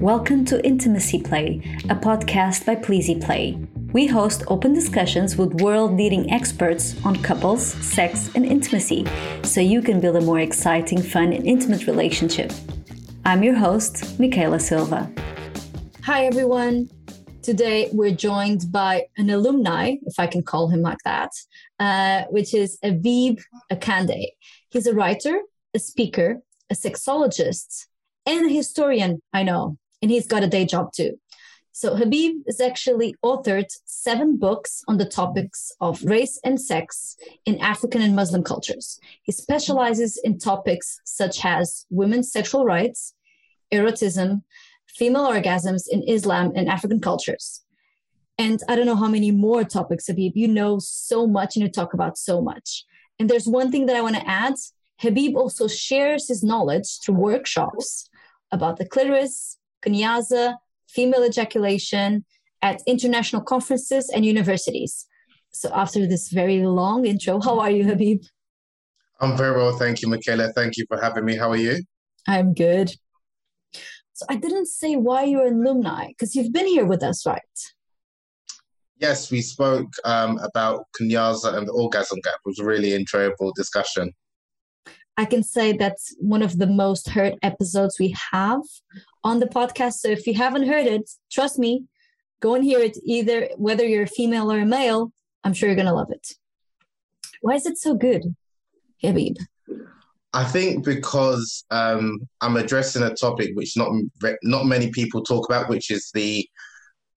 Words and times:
Welcome 0.00 0.46
to 0.46 0.64
Intimacy 0.64 1.20
Play, 1.20 1.60
a 1.90 1.94
podcast 1.94 2.64
by 2.64 2.74
Pleasy 2.74 3.16
Play. 3.16 3.58
We 3.92 4.06
host 4.06 4.44
open 4.46 4.72
discussions 4.72 5.36
with 5.36 5.60
world 5.60 5.92
leading 5.92 6.32
experts 6.32 6.96
on 7.04 7.22
couples, 7.22 7.62
sex, 7.62 8.30
and 8.34 8.46
intimacy 8.46 9.06
so 9.42 9.60
you 9.60 9.82
can 9.82 10.00
build 10.00 10.16
a 10.16 10.22
more 10.22 10.40
exciting, 10.40 11.02
fun, 11.02 11.34
and 11.34 11.46
intimate 11.46 11.86
relationship. 11.86 12.50
I'm 13.26 13.42
your 13.42 13.56
host, 13.56 14.18
Mikaela 14.18 14.58
Silva. 14.58 15.12
Hi, 16.04 16.24
everyone. 16.24 16.88
Today 17.42 17.90
we're 17.92 18.14
joined 18.14 18.72
by 18.72 19.04
an 19.18 19.28
alumni, 19.28 19.96
if 20.06 20.18
I 20.18 20.26
can 20.26 20.42
call 20.42 20.68
him 20.68 20.80
like 20.80 21.02
that, 21.04 21.32
uh, 21.78 22.22
which 22.30 22.54
is 22.54 22.78
Habeeb 22.82 23.42
Akande. 23.70 24.28
He's 24.70 24.86
a 24.86 24.94
writer, 24.94 25.40
a 25.74 25.78
speaker, 25.78 26.40
a 26.70 26.74
sexologist, 26.74 27.84
and 28.24 28.46
a 28.46 28.52
historian, 28.54 29.20
I 29.34 29.42
know, 29.42 29.76
and 30.02 30.10
he's 30.10 30.26
got 30.26 30.42
a 30.42 30.48
day 30.48 30.64
job 30.64 30.92
too. 30.92 31.18
So 31.72 31.94
Habeeb 31.94 32.42
has 32.46 32.60
actually 32.60 33.14
authored 33.24 33.68
seven 33.84 34.36
books 34.36 34.82
on 34.88 34.98
the 34.98 35.04
topics 35.04 35.72
of 35.80 36.02
race 36.02 36.38
and 36.44 36.60
sex 36.60 37.16
in 37.46 37.58
African 37.60 38.02
and 38.02 38.16
Muslim 38.16 38.42
cultures. 38.42 38.98
He 39.22 39.32
specializes 39.32 40.20
in 40.22 40.38
topics 40.38 41.00
such 41.04 41.44
as 41.44 41.86
women's 41.88 42.32
sexual 42.32 42.64
rights, 42.64 43.14
erotism, 43.72 44.42
female 44.88 45.26
orgasms 45.26 45.84
in 45.88 46.02
Islam 46.02 46.52
and 46.56 46.68
African 46.68 47.00
cultures. 47.00 47.62
And 48.36 48.60
I 48.68 48.74
don't 48.74 48.86
know 48.86 48.96
how 48.96 49.08
many 49.08 49.30
more 49.30 49.64
topics, 49.64 50.08
Habeeb. 50.08 50.32
You 50.34 50.48
know 50.48 50.78
so 50.80 51.26
much 51.26 51.56
and 51.56 51.62
you 51.62 51.70
talk 51.70 51.94
about 51.94 52.18
so 52.18 52.40
much. 52.40 52.84
And 53.18 53.28
there's 53.28 53.46
one 53.46 53.70
thing 53.70 53.86
that 53.86 53.96
I 53.96 54.02
want 54.02 54.16
to 54.16 54.28
add. 54.28 54.54
Habeeb 55.02 55.34
also 55.34 55.68
shares 55.68 56.26
his 56.28 56.42
knowledge 56.42 56.98
through 57.00 57.14
workshops 57.14 58.08
about 58.50 58.78
the 58.78 58.86
clitoris, 58.86 59.56
kunyaza, 59.84 60.56
female 60.88 61.24
ejaculation 61.24 62.24
at 62.62 62.82
international 62.86 63.42
conferences 63.42 64.10
and 64.14 64.24
universities. 64.24 65.06
So 65.52 65.70
after 65.74 66.06
this 66.06 66.28
very 66.30 66.64
long 66.64 67.06
intro, 67.06 67.40
how 67.40 67.58
are 67.60 67.70
you, 67.70 67.84
Habeeb? 67.84 68.24
I'm 69.20 69.36
very 69.36 69.56
well, 69.56 69.76
thank 69.76 70.00
you, 70.00 70.08
Mikaela. 70.08 70.52
Thank 70.54 70.76
you 70.76 70.84
for 70.88 71.00
having 71.00 71.24
me. 71.24 71.36
How 71.36 71.50
are 71.50 71.56
you? 71.56 71.82
I'm 72.26 72.54
good. 72.54 72.92
So 74.12 74.26
I 74.28 74.36
didn't 74.36 74.66
say 74.66 74.96
why 74.96 75.24
you're 75.24 75.46
an 75.46 75.62
alumni 75.62 76.08
because 76.08 76.34
you've 76.34 76.52
been 76.52 76.66
here 76.66 76.84
with 76.84 77.02
us, 77.02 77.26
right? 77.26 77.40
Yes, 78.98 79.30
we 79.30 79.40
spoke 79.40 79.90
um, 80.04 80.38
about 80.38 80.84
kunyaza 80.98 81.56
and 81.56 81.66
the 81.66 81.72
orgasm 81.72 82.18
gap. 82.22 82.34
It 82.34 82.48
was 82.48 82.58
a 82.58 82.64
really 82.64 82.94
enjoyable 82.94 83.52
discussion. 83.56 84.12
I 85.16 85.24
can 85.24 85.42
say 85.42 85.72
that's 85.72 86.14
one 86.18 86.42
of 86.42 86.58
the 86.58 86.66
most 86.66 87.10
heard 87.10 87.36
episodes 87.42 87.98
we 87.98 88.14
have 88.32 88.62
on 89.22 89.40
the 89.40 89.46
podcast. 89.46 89.94
So 89.94 90.08
if 90.08 90.26
you 90.26 90.34
haven't 90.34 90.66
heard 90.66 90.86
it, 90.86 91.10
trust 91.30 91.58
me, 91.58 91.84
go 92.40 92.54
and 92.54 92.64
hear 92.64 92.80
it 92.80 92.96
either 93.04 93.48
whether 93.56 93.84
you're 93.84 94.04
a 94.04 94.08
female 94.08 94.50
or 94.50 94.60
a 94.60 94.66
male. 94.66 95.12
I'm 95.44 95.52
sure 95.52 95.68
you're 95.68 95.76
going 95.76 95.86
to 95.86 95.94
love 95.94 96.10
it. 96.10 96.34
Why 97.42 97.54
is 97.54 97.66
it 97.66 97.78
so 97.78 97.94
good, 97.94 98.34
Habeeb? 99.02 99.36
I 100.32 100.44
think 100.44 100.84
because 100.84 101.64
um, 101.70 102.20
I'm 102.40 102.56
addressing 102.56 103.02
a 103.02 103.14
topic 103.14 103.50
which 103.54 103.76
not 103.76 103.90
not 104.42 104.66
many 104.66 104.90
people 104.90 105.22
talk 105.22 105.48
about, 105.48 105.68
which 105.68 105.90
is 105.90 106.10
the 106.14 106.48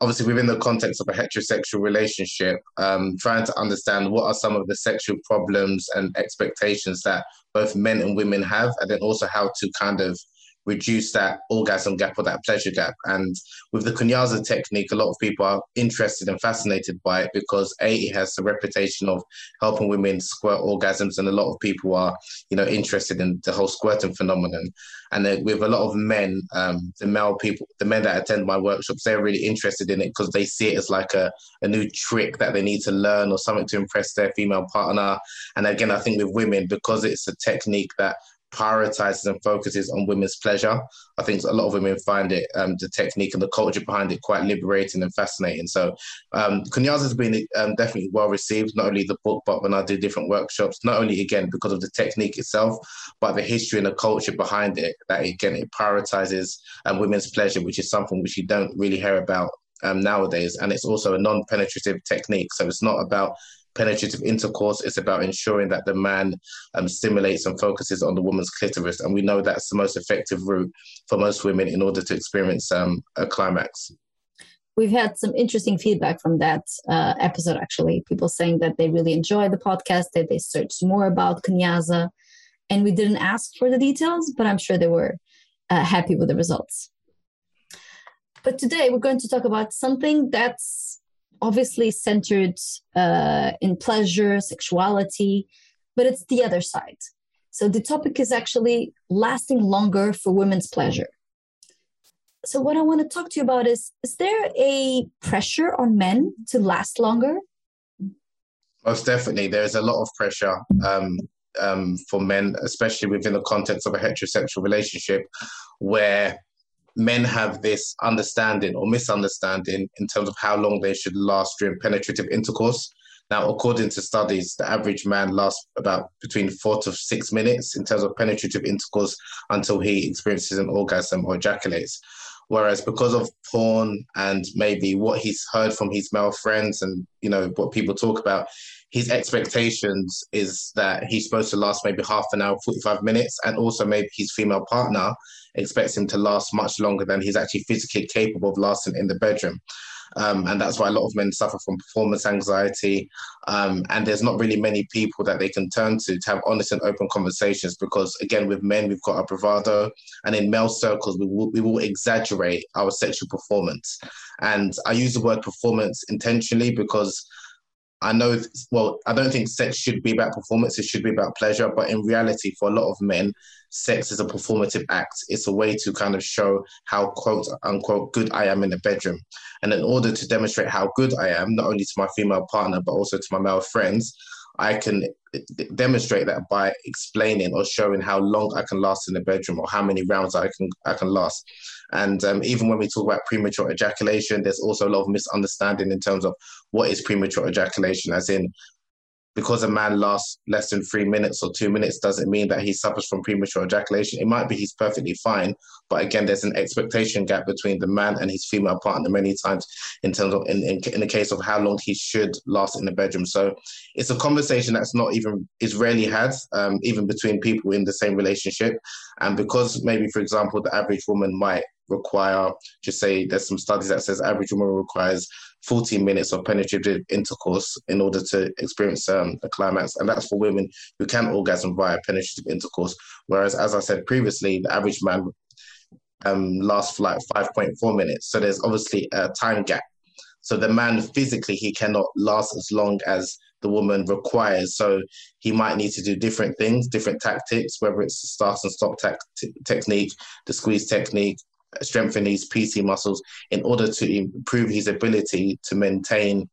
obviously 0.03 0.27
within 0.27 0.47
the 0.47 0.57
context 0.57 0.99
of 0.99 1.07
a 1.07 1.17
heterosexual 1.17 1.79
relationship, 1.79 2.59
um, 2.77 3.15
trying 3.21 3.45
to 3.45 3.57
understand 3.57 4.11
what 4.11 4.25
are 4.25 4.33
some 4.33 4.53
of 4.53 4.67
the 4.67 4.75
sexual 4.75 5.15
problems 5.23 5.87
and 5.95 6.13
expectations 6.17 7.01
that 7.03 7.23
both 7.53 7.73
men 7.73 8.01
and 8.01 8.17
women 8.17 8.43
have, 8.43 8.71
and 8.81 8.91
then 8.91 8.99
also 8.99 9.27
how 9.27 9.49
to 9.57 9.71
kind 9.79 10.01
of 10.01 10.19
reduce 10.65 11.11
that 11.13 11.39
orgasm 11.49 11.97
gap 11.97 12.17
or 12.17 12.23
that 12.23 12.43
pleasure 12.45 12.71
gap. 12.71 12.95
And 13.05 13.35
with 13.71 13.85
the 13.85 13.91
kunyaza 13.91 14.45
technique, 14.45 14.91
a 14.91 14.95
lot 14.95 15.09
of 15.09 15.17
people 15.19 15.45
are 15.45 15.61
interested 15.75 16.29
and 16.29 16.39
fascinated 16.41 17.01
by 17.03 17.23
it 17.23 17.31
because 17.33 17.75
A, 17.81 17.95
it 17.95 18.15
has 18.15 18.33
the 18.33 18.43
reputation 18.43 19.09
of 19.09 19.21
helping 19.61 19.89
women 19.89 20.19
squirt 20.19 20.61
orgasms, 20.61 21.17
and 21.17 21.27
a 21.27 21.31
lot 21.31 21.51
of 21.51 21.59
people 21.59 21.95
are, 21.95 22.15
you 22.49 22.57
know, 22.57 22.65
interested 22.65 23.19
in 23.19 23.41
the 23.43 23.51
whole 23.51 23.67
squirting 23.67 24.13
phenomenon. 24.13 24.69
And 25.11 25.25
then 25.25 25.43
with 25.43 25.61
a 25.61 25.67
lot 25.67 25.87
of 25.87 25.95
men, 25.95 26.41
um, 26.53 26.91
the 26.99 27.05
male 27.05 27.35
people, 27.35 27.67
the 27.77 27.85
men 27.85 28.01
that 28.03 28.21
attend 28.21 28.45
my 28.47 28.57
workshops, 28.57 29.03
they're 29.03 29.21
really 29.21 29.45
interested 29.45 29.91
in 29.91 30.01
it 30.01 30.07
because 30.07 30.29
they 30.29 30.43
see 30.43 30.69
it 30.69 30.77
as 30.77 30.89
like 30.89 31.13
a, 31.13 31.31
a 31.61 31.67
new 31.67 31.87
trick 31.93 32.39
that 32.39 32.53
they 32.53 32.63
need 32.63 32.81
to 32.81 32.91
learn 32.91 33.31
or 33.31 33.37
something 33.37 33.67
to 33.67 33.77
impress 33.77 34.13
their 34.13 34.33
female 34.35 34.65
partner. 34.73 35.19
And 35.55 35.67
again, 35.67 35.91
I 35.91 35.99
think 35.99 36.17
with 36.17 36.33
women, 36.33 36.65
because 36.67 37.03
it's 37.03 37.27
a 37.27 37.35
technique 37.35 37.91
that 37.99 38.15
prioritizes 38.53 39.25
and 39.25 39.41
focuses 39.43 39.89
on 39.89 40.05
women's 40.05 40.37
pleasure. 40.37 40.79
I 41.17 41.23
think 41.23 41.43
a 41.43 41.51
lot 41.51 41.67
of 41.67 41.73
women 41.73 41.97
find 41.99 42.31
it, 42.31 42.49
um, 42.55 42.75
the 42.79 42.89
technique 42.89 43.33
and 43.33 43.41
the 43.41 43.49
culture 43.49 43.81
behind 43.81 44.11
it, 44.11 44.21
quite 44.21 44.43
liberating 44.43 45.03
and 45.03 45.13
fascinating. 45.13 45.67
So, 45.67 45.95
um, 46.31 46.63
Kunyaza 46.71 47.03
has 47.03 47.13
been 47.13 47.45
um, 47.55 47.75
definitely 47.75 48.09
well 48.13 48.29
received, 48.29 48.75
not 48.75 48.87
only 48.87 49.03
the 49.03 49.17
book, 49.23 49.43
but 49.45 49.61
when 49.61 49.73
I 49.73 49.83
do 49.83 49.97
different 49.97 50.29
workshops, 50.29 50.79
not 50.83 51.01
only 51.01 51.21
again 51.21 51.49
because 51.51 51.71
of 51.71 51.81
the 51.81 51.89
technique 51.95 52.37
itself, 52.37 52.77
but 53.19 53.33
the 53.33 53.41
history 53.41 53.79
and 53.79 53.87
the 53.87 53.95
culture 53.95 54.31
behind 54.31 54.77
it. 54.77 54.95
That 55.09 55.25
again, 55.25 55.55
it 55.55 55.71
prioritizes 55.71 56.57
um, 56.85 56.99
women's 56.99 57.31
pleasure, 57.31 57.61
which 57.61 57.79
is 57.79 57.89
something 57.89 58.21
which 58.21 58.37
you 58.37 58.45
don't 58.45 58.71
really 58.77 58.99
hear 58.99 59.17
about 59.17 59.49
um, 59.83 59.99
nowadays. 59.99 60.57
And 60.57 60.71
it's 60.71 60.85
also 60.85 61.15
a 61.15 61.19
non 61.19 61.43
penetrative 61.49 62.03
technique. 62.05 62.53
So, 62.53 62.67
it's 62.67 62.83
not 62.83 62.99
about 62.99 63.35
penetrative 63.75 64.21
intercourse. 64.23 64.81
It's 64.81 64.97
about 64.97 65.23
ensuring 65.23 65.69
that 65.69 65.85
the 65.85 65.93
man 65.93 66.35
um, 66.73 66.87
stimulates 66.87 67.45
and 67.45 67.59
focuses 67.59 68.03
on 68.03 68.15
the 68.15 68.21
woman's 68.21 68.49
clitoris. 68.49 68.99
And 68.99 69.13
we 69.13 69.21
know 69.21 69.41
that's 69.41 69.69
the 69.69 69.77
most 69.77 69.97
effective 69.97 70.41
route 70.43 70.71
for 71.07 71.17
most 71.17 71.43
women 71.43 71.67
in 71.67 71.81
order 71.81 72.01
to 72.01 72.15
experience 72.15 72.71
um, 72.71 73.01
a 73.15 73.25
climax. 73.25 73.91
We've 74.75 74.91
had 74.91 75.19
some 75.19 75.35
interesting 75.35 75.77
feedback 75.77 76.19
from 76.19 76.39
that 76.39 76.63
uh, 76.89 77.13
episode, 77.19 77.57
actually. 77.57 78.03
People 78.07 78.27
saying 78.27 78.59
that 78.59 78.77
they 78.77 78.89
really 78.89 79.13
enjoy 79.13 79.49
the 79.49 79.57
podcast, 79.57 80.05
that 80.15 80.29
they 80.29 80.39
searched 80.39 80.83
more 80.83 81.05
about 81.05 81.43
Kunyaza. 81.43 82.09
And 82.69 82.83
we 82.83 82.91
didn't 82.91 83.17
ask 83.17 83.51
for 83.59 83.69
the 83.69 83.77
details, 83.77 84.33
but 84.35 84.47
I'm 84.47 84.57
sure 84.57 84.77
they 84.77 84.87
were 84.87 85.17
uh, 85.69 85.83
happy 85.83 86.15
with 86.15 86.27
the 86.27 86.35
results. 86.35 86.89
But 88.43 88.57
today 88.57 88.89
we're 88.89 88.97
going 88.97 89.19
to 89.19 89.29
talk 89.29 89.45
about 89.45 89.73
something 89.73 90.29
that's 90.31 90.82
obviously 91.43 91.91
centered 91.91 92.57
uh, 92.95 93.51
in 93.59 93.75
pleasure, 93.75 94.39
sexuality, 94.39 95.47
but 95.95 96.05
it's 96.05 96.25
the 96.25 96.43
other 96.43 96.61
side. 96.61 97.01
So 97.51 97.67
the 97.67 97.81
topic 97.81 98.19
is 98.19 98.31
actually 98.31 98.93
lasting 99.09 99.61
longer 99.61 100.13
for 100.13 100.33
women's 100.33 100.67
pleasure. 100.67 101.11
So 102.45 102.59
what 102.61 102.77
I 102.77 102.81
want 102.81 103.01
to 103.01 103.07
talk 103.07 103.29
to 103.31 103.39
you 103.39 103.43
about 103.43 103.67
is 103.67 103.91
is 104.03 104.15
there 104.15 104.49
a 104.57 105.05
pressure 105.21 105.75
on 105.81 105.97
men 105.97 106.33
to 106.49 106.59
last 106.59 106.99
longer? 106.99 107.35
Most 108.85 109.05
definitely, 109.05 109.47
there 109.47 109.63
is 109.63 109.75
a 109.75 109.81
lot 109.81 110.01
of 110.01 110.09
pressure 110.17 110.57
um, 110.85 111.19
um, 111.59 111.97
for 112.09 112.19
men, 112.19 112.55
especially 112.63 113.09
within 113.09 113.33
the 113.33 113.41
context 113.53 113.87
of 113.87 113.93
a 113.93 113.97
heterosexual 113.97 114.61
relationship, 114.63 115.21
where 115.79 116.37
men 116.95 117.23
have 117.23 117.61
this 117.61 117.95
understanding 118.03 118.75
or 118.75 118.87
misunderstanding 118.87 119.89
in 119.97 120.07
terms 120.07 120.29
of 120.29 120.35
how 120.39 120.55
long 120.55 120.79
they 120.79 120.93
should 120.93 121.15
last 121.15 121.55
during 121.59 121.79
penetrative 121.79 122.27
intercourse. 122.29 122.93
Now, 123.29 123.49
according 123.49 123.89
to 123.89 124.01
studies, 124.01 124.55
the 124.57 124.69
average 124.69 125.05
man 125.05 125.29
lasts 125.29 125.65
about 125.77 126.11
between 126.21 126.49
four 126.49 126.81
to 126.83 126.91
six 126.91 127.31
minutes 127.31 127.75
in 127.75 127.83
terms 127.83 128.03
of 128.03 128.15
penetrative 128.15 128.63
intercourse 128.63 129.15
until 129.49 129.79
he 129.79 130.07
experiences 130.07 130.59
an 130.59 130.69
orgasm 130.69 131.25
or 131.25 131.35
ejaculates. 131.35 131.99
Whereas 132.49 132.81
because 132.81 133.13
of 133.13 133.29
porn 133.51 134.03
and 134.15 134.45
maybe 134.55 134.95
what 134.95 135.19
he's 135.19 135.43
heard 135.51 135.73
from 135.73 135.91
his 135.91 136.11
male 136.11 136.31
friends 136.31 136.81
and 136.81 137.07
you 137.21 137.29
know 137.29 137.51
what 137.55 137.71
people 137.71 137.95
talk 137.95 138.19
about, 138.19 138.47
his 138.91 139.09
expectations 139.09 140.23
is 140.31 140.71
that 140.75 141.05
he's 141.05 141.25
supposed 141.25 141.49
to 141.49 141.57
last 141.57 141.83
maybe 141.83 142.03
half 142.03 142.25
an 142.31 142.41
hour, 142.41 142.57
45 142.63 143.01
minutes, 143.03 143.39
and 143.43 143.57
also 143.57 143.85
maybe 143.85 144.07
his 144.15 144.31
female 144.33 144.65
partner 144.69 145.13
expects 145.55 145.97
him 145.97 146.07
to 146.07 146.17
last 146.17 146.53
much 146.53 146.79
longer 146.79 147.05
than 147.05 147.21
he's 147.21 147.35
actually 147.35 147.63
physically 147.67 148.07
capable 148.13 148.49
of 148.49 148.57
lasting 148.57 148.95
in 148.95 149.07
the 149.07 149.15
bedroom. 149.15 149.59
Um, 150.15 150.47
and 150.47 150.59
that's 150.59 150.79
why 150.79 150.87
a 150.87 150.91
lot 150.91 151.05
of 151.05 151.15
men 151.15 151.31
suffer 151.31 151.57
from 151.65 151.77
performance 151.77 152.25
anxiety. 152.25 153.09
Um, 153.47 153.83
and 153.89 154.05
there's 154.05 154.23
not 154.23 154.39
really 154.39 154.59
many 154.59 154.87
people 154.91 155.23
that 155.25 155.39
they 155.39 155.49
can 155.49 155.69
turn 155.69 155.97
to 156.05 156.19
to 156.19 156.29
have 156.29 156.41
honest 156.45 156.71
and 156.71 156.81
open 156.81 157.07
conversations 157.11 157.75
because, 157.77 158.15
again, 158.21 158.47
with 158.47 158.63
men, 158.63 158.89
we've 158.89 159.01
got 159.01 159.17
our 159.17 159.25
bravado, 159.25 159.89
and 160.25 160.35
in 160.35 160.49
male 160.49 160.69
circles, 160.69 161.17
we 161.19 161.25
will, 161.25 161.51
we 161.51 161.61
will 161.61 161.79
exaggerate 161.79 162.65
our 162.75 162.91
sexual 162.91 163.27
performance. 163.29 163.99
And 164.41 164.73
I 164.85 164.91
use 164.93 165.13
the 165.13 165.21
word 165.21 165.41
performance 165.41 166.03
intentionally 166.09 166.75
because 166.75 167.25
I 168.03 168.11
know, 168.11 168.37
well, 168.71 168.99
I 169.05 169.13
don't 169.13 169.31
think 169.31 169.47
sex 169.47 169.77
should 169.77 170.03
be 170.03 170.11
about 170.11 170.33
performance. 170.33 170.77
It 170.77 170.85
should 170.85 171.03
be 171.03 171.11
about 171.11 171.37
pleasure. 171.37 171.71
But 171.73 171.89
in 171.89 172.01
reality, 172.01 172.53
for 172.59 172.69
a 172.69 172.73
lot 172.73 172.91
of 172.91 172.97
men, 172.99 173.33
sex 173.73 174.11
is 174.11 174.19
a 174.19 174.25
performative 174.25 174.85
act. 174.89 175.15
It's 175.29 175.47
a 175.47 175.51
way 175.51 175.75
to 175.83 175.91
kind 175.91 176.15
of 176.15 176.23
show 176.23 176.63
how 176.85 177.07
quote 177.07 177.47
unquote 177.63 178.13
good 178.13 178.31
I 178.31 178.45
am 178.45 178.63
in 178.63 178.69
the 178.69 178.79
bedroom. 178.79 179.19
And 179.61 179.73
in 179.73 179.83
order 179.83 180.11
to 180.11 180.27
demonstrate 180.27 180.69
how 180.69 180.91
good 180.95 181.13
I 181.15 181.29
am, 181.29 181.55
not 181.55 181.65
only 181.65 181.83
to 181.83 181.93
my 181.97 182.07
female 182.15 182.45
partner, 182.51 182.81
but 182.85 182.91
also 182.91 183.17
to 183.17 183.27
my 183.31 183.39
male 183.39 183.61
friends, 183.61 184.15
I 184.59 184.75
can 184.75 185.07
demonstrate 185.73 186.27
that 186.27 186.47
by 186.47 186.71
explaining 186.85 187.55
or 187.55 187.65
showing 187.65 188.01
how 188.01 188.19
long 188.19 188.53
I 188.55 188.63
can 188.69 188.79
last 188.79 189.07
in 189.07 189.15
the 189.15 189.21
bedroom 189.21 189.59
or 189.59 189.65
how 189.67 189.81
many 189.81 190.03
rounds 190.03 190.35
I 190.35 190.47
can 190.55 190.69
I 190.85 190.93
can 190.93 191.07
last. 191.07 191.43
And 191.91 192.23
um, 192.23 192.43
even 192.43 192.69
when 192.69 192.77
we 192.77 192.87
talk 192.87 193.05
about 193.05 193.25
premature 193.25 193.71
ejaculation, 193.71 194.43
there's 194.43 194.59
also 194.59 194.87
a 194.87 194.91
lot 194.91 195.01
of 195.01 195.09
misunderstanding 195.09 195.91
in 195.91 195.99
terms 195.99 196.25
of 196.25 196.35
what 196.69 196.91
is 196.91 197.01
premature 197.01 197.47
ejaculation, 197.47 198.13
as 198.13 198.29
in 198.29 198.53
because 199.35 199.63
a 199.63 199.67
man 199.67 199.99
lasts 199.99 200.39
less 200.47 200.69
than 200.69 200.83
three 200.83 201.05
minutes 201.05 201.41
or 201.41 201.51
two 201.51 201.69
minutes 201.69 201.99
doesn't 201.99 202.29
mean 202.29 202.47
that 202.47 202.61
he 202.61 202.73
suffers 202.73 203.07
from 203.07 203.23
premature 203.23 203.63
ejaculation. 203.63 204.19
It 204.19 204.27
might 204.27 204.47
be 204.47 204.55
he's 204.55 204.73
perfectly 204.73 205.15
fine, 205.15 205.55
but 205.89 206.03
again, 206.03 206.25
there's 206.25 206.43
an 206.43 206.55
expectation 206.55 207.25
gap 207.25 207.45
between 207.45 207.79
the 207.79 207.87
man 207.87 208.17
and 208.19 208.29
his 208.29 208.45
female 208.45 208.79
partner 208.81 209.09
many 209.09 209.35
times 209.43 209.65
in 210.03 210.11
terms 210.11 210.33
of 210.33 210.43
in, 210.47 210.63
in, 210.63 210.79
in 210.93 210.99
the 210.99 211.07
case 211.07 211.31
of 211.31 211.43
how 211.43 211.59
long 211.59 211.79
he 211.83 211.93
should 211.93 212.31
last 212.45 212.77
in 212.77 212.85
the 212.85 212.91
bedroom. 212.91 213.25
So 213.25 213.55
it's 213.95 214.09
a 214.09 214.15
conversation 214.15 214.73
that's 214.73 214.95
not 214.95 215.13
even 215.13 215.47
is 215.59 215.75
rarely 215.75 216.05
had, 216.05 216.33
um, 216.51 216.79
even 216.83 217.07
between 217.07 217.39
people 217.39 217.71
in 217.71 217.83
the 217.83 217.93
same 217.93 218.15
relationship. 218.15 218.77
And 219.19 219.35
because 219.35 219.83
maybe, 219.83 220.07
for 220.09 220.19
example, 220.19 220.61
the 220.61 220.75
average 220.75 221.03
woman 221.07 221.37
might 221.37 221.63
require, 221.89 222.51
just 222.83 222.99
say 222.99 223.25
there's 223.25 223.47
some 223.47 223.57
studies 223.57 223.89
that 223.89 224.03
says 224.03 224.21
average 224.21 224.51
woman 224.51 224.67
requires 224.67 225.27
14 225.63 226.03
minutes 226.03 226.33
of 226.33 226.43
penetrative 226.43 227.01
intercourse 227.09 227.77
in 227.87 228.01
order 228.01 228.21
to 228.31 228.51
experience 228.57 229.07
um, 229.09 229.37
a 229.43 229.49
climax. 229.49 229.95
And 229.95 230.07
that's 230.07 230.27
for 230.27 230.37
women 230.37 230.69
who 230.99 231.05
can 231.05 231.27
orgasm 231.27 231.75
via 231.75 231.97
penetrative 232.05 232.45
intercourse. 232.49 232.95
Whereas, 233.27 233.55
as 233.55 233.73
I 233.73 233.79
said 233.79 234.05
previously, 234.05 234.59
the 234.59 234.73
average 234.73 234.99
man 235.01 235.29
um, 236.25 236.59
lasts 236.59 236.97
for 236.97 237.03
like 237.03 237.19
5.4 237.33 237.95
minutes. 237.95 238.29
So 238.29 238.39
there's 238.39 238.61
obviously 238.63 239.07
a 239.13 239.29
time 239.29 239.63
gap. 239.63 239.83
So 240.41 240.57
the 240.57 240.69
man 240.69 241.01
physically, 241.01 241.55
he 241.55 241.73
cannot 241.73 242.07
last 242.17 242.55
as 242.57 242.69
long 242.71 242.99
as 243.07 243.37
the 243.61 243.69
woman 243.69 244.05
requires. 244.05 244.75
So 244.75 245.01
he 245.39 245.53
might 245.53 245.77
need 245.77 245.91
to 245.91 246.03
do 246.03 246.17
different 246.17 246.57
things, 246.57 246.87
different 246.87 247.21
tactics, 247.21 247.77
whether 247.79 248.01
it's 248.01 248.21
the 248.21 248.27
start 248.27 248.59
and 248.63 248.71
stop 248.73 248.95
te- 248.99 249.53
technique, 249.63 250.11
the 250.45 250.51
squeeze 250.51 250.85
technique, 250.85 251.37
strengthen 251.81 252.25
his 252.25 252.49
PC 252.49 252.83
muscles 252.83 253.21
in 253.51 253.61
order 253.63 253.91
to 253.91 254.15
improve 254.15 254.69
his 254.69 254.87
ability 254.87 255.59
to 255.63 255.75
maintain 255.75 256.49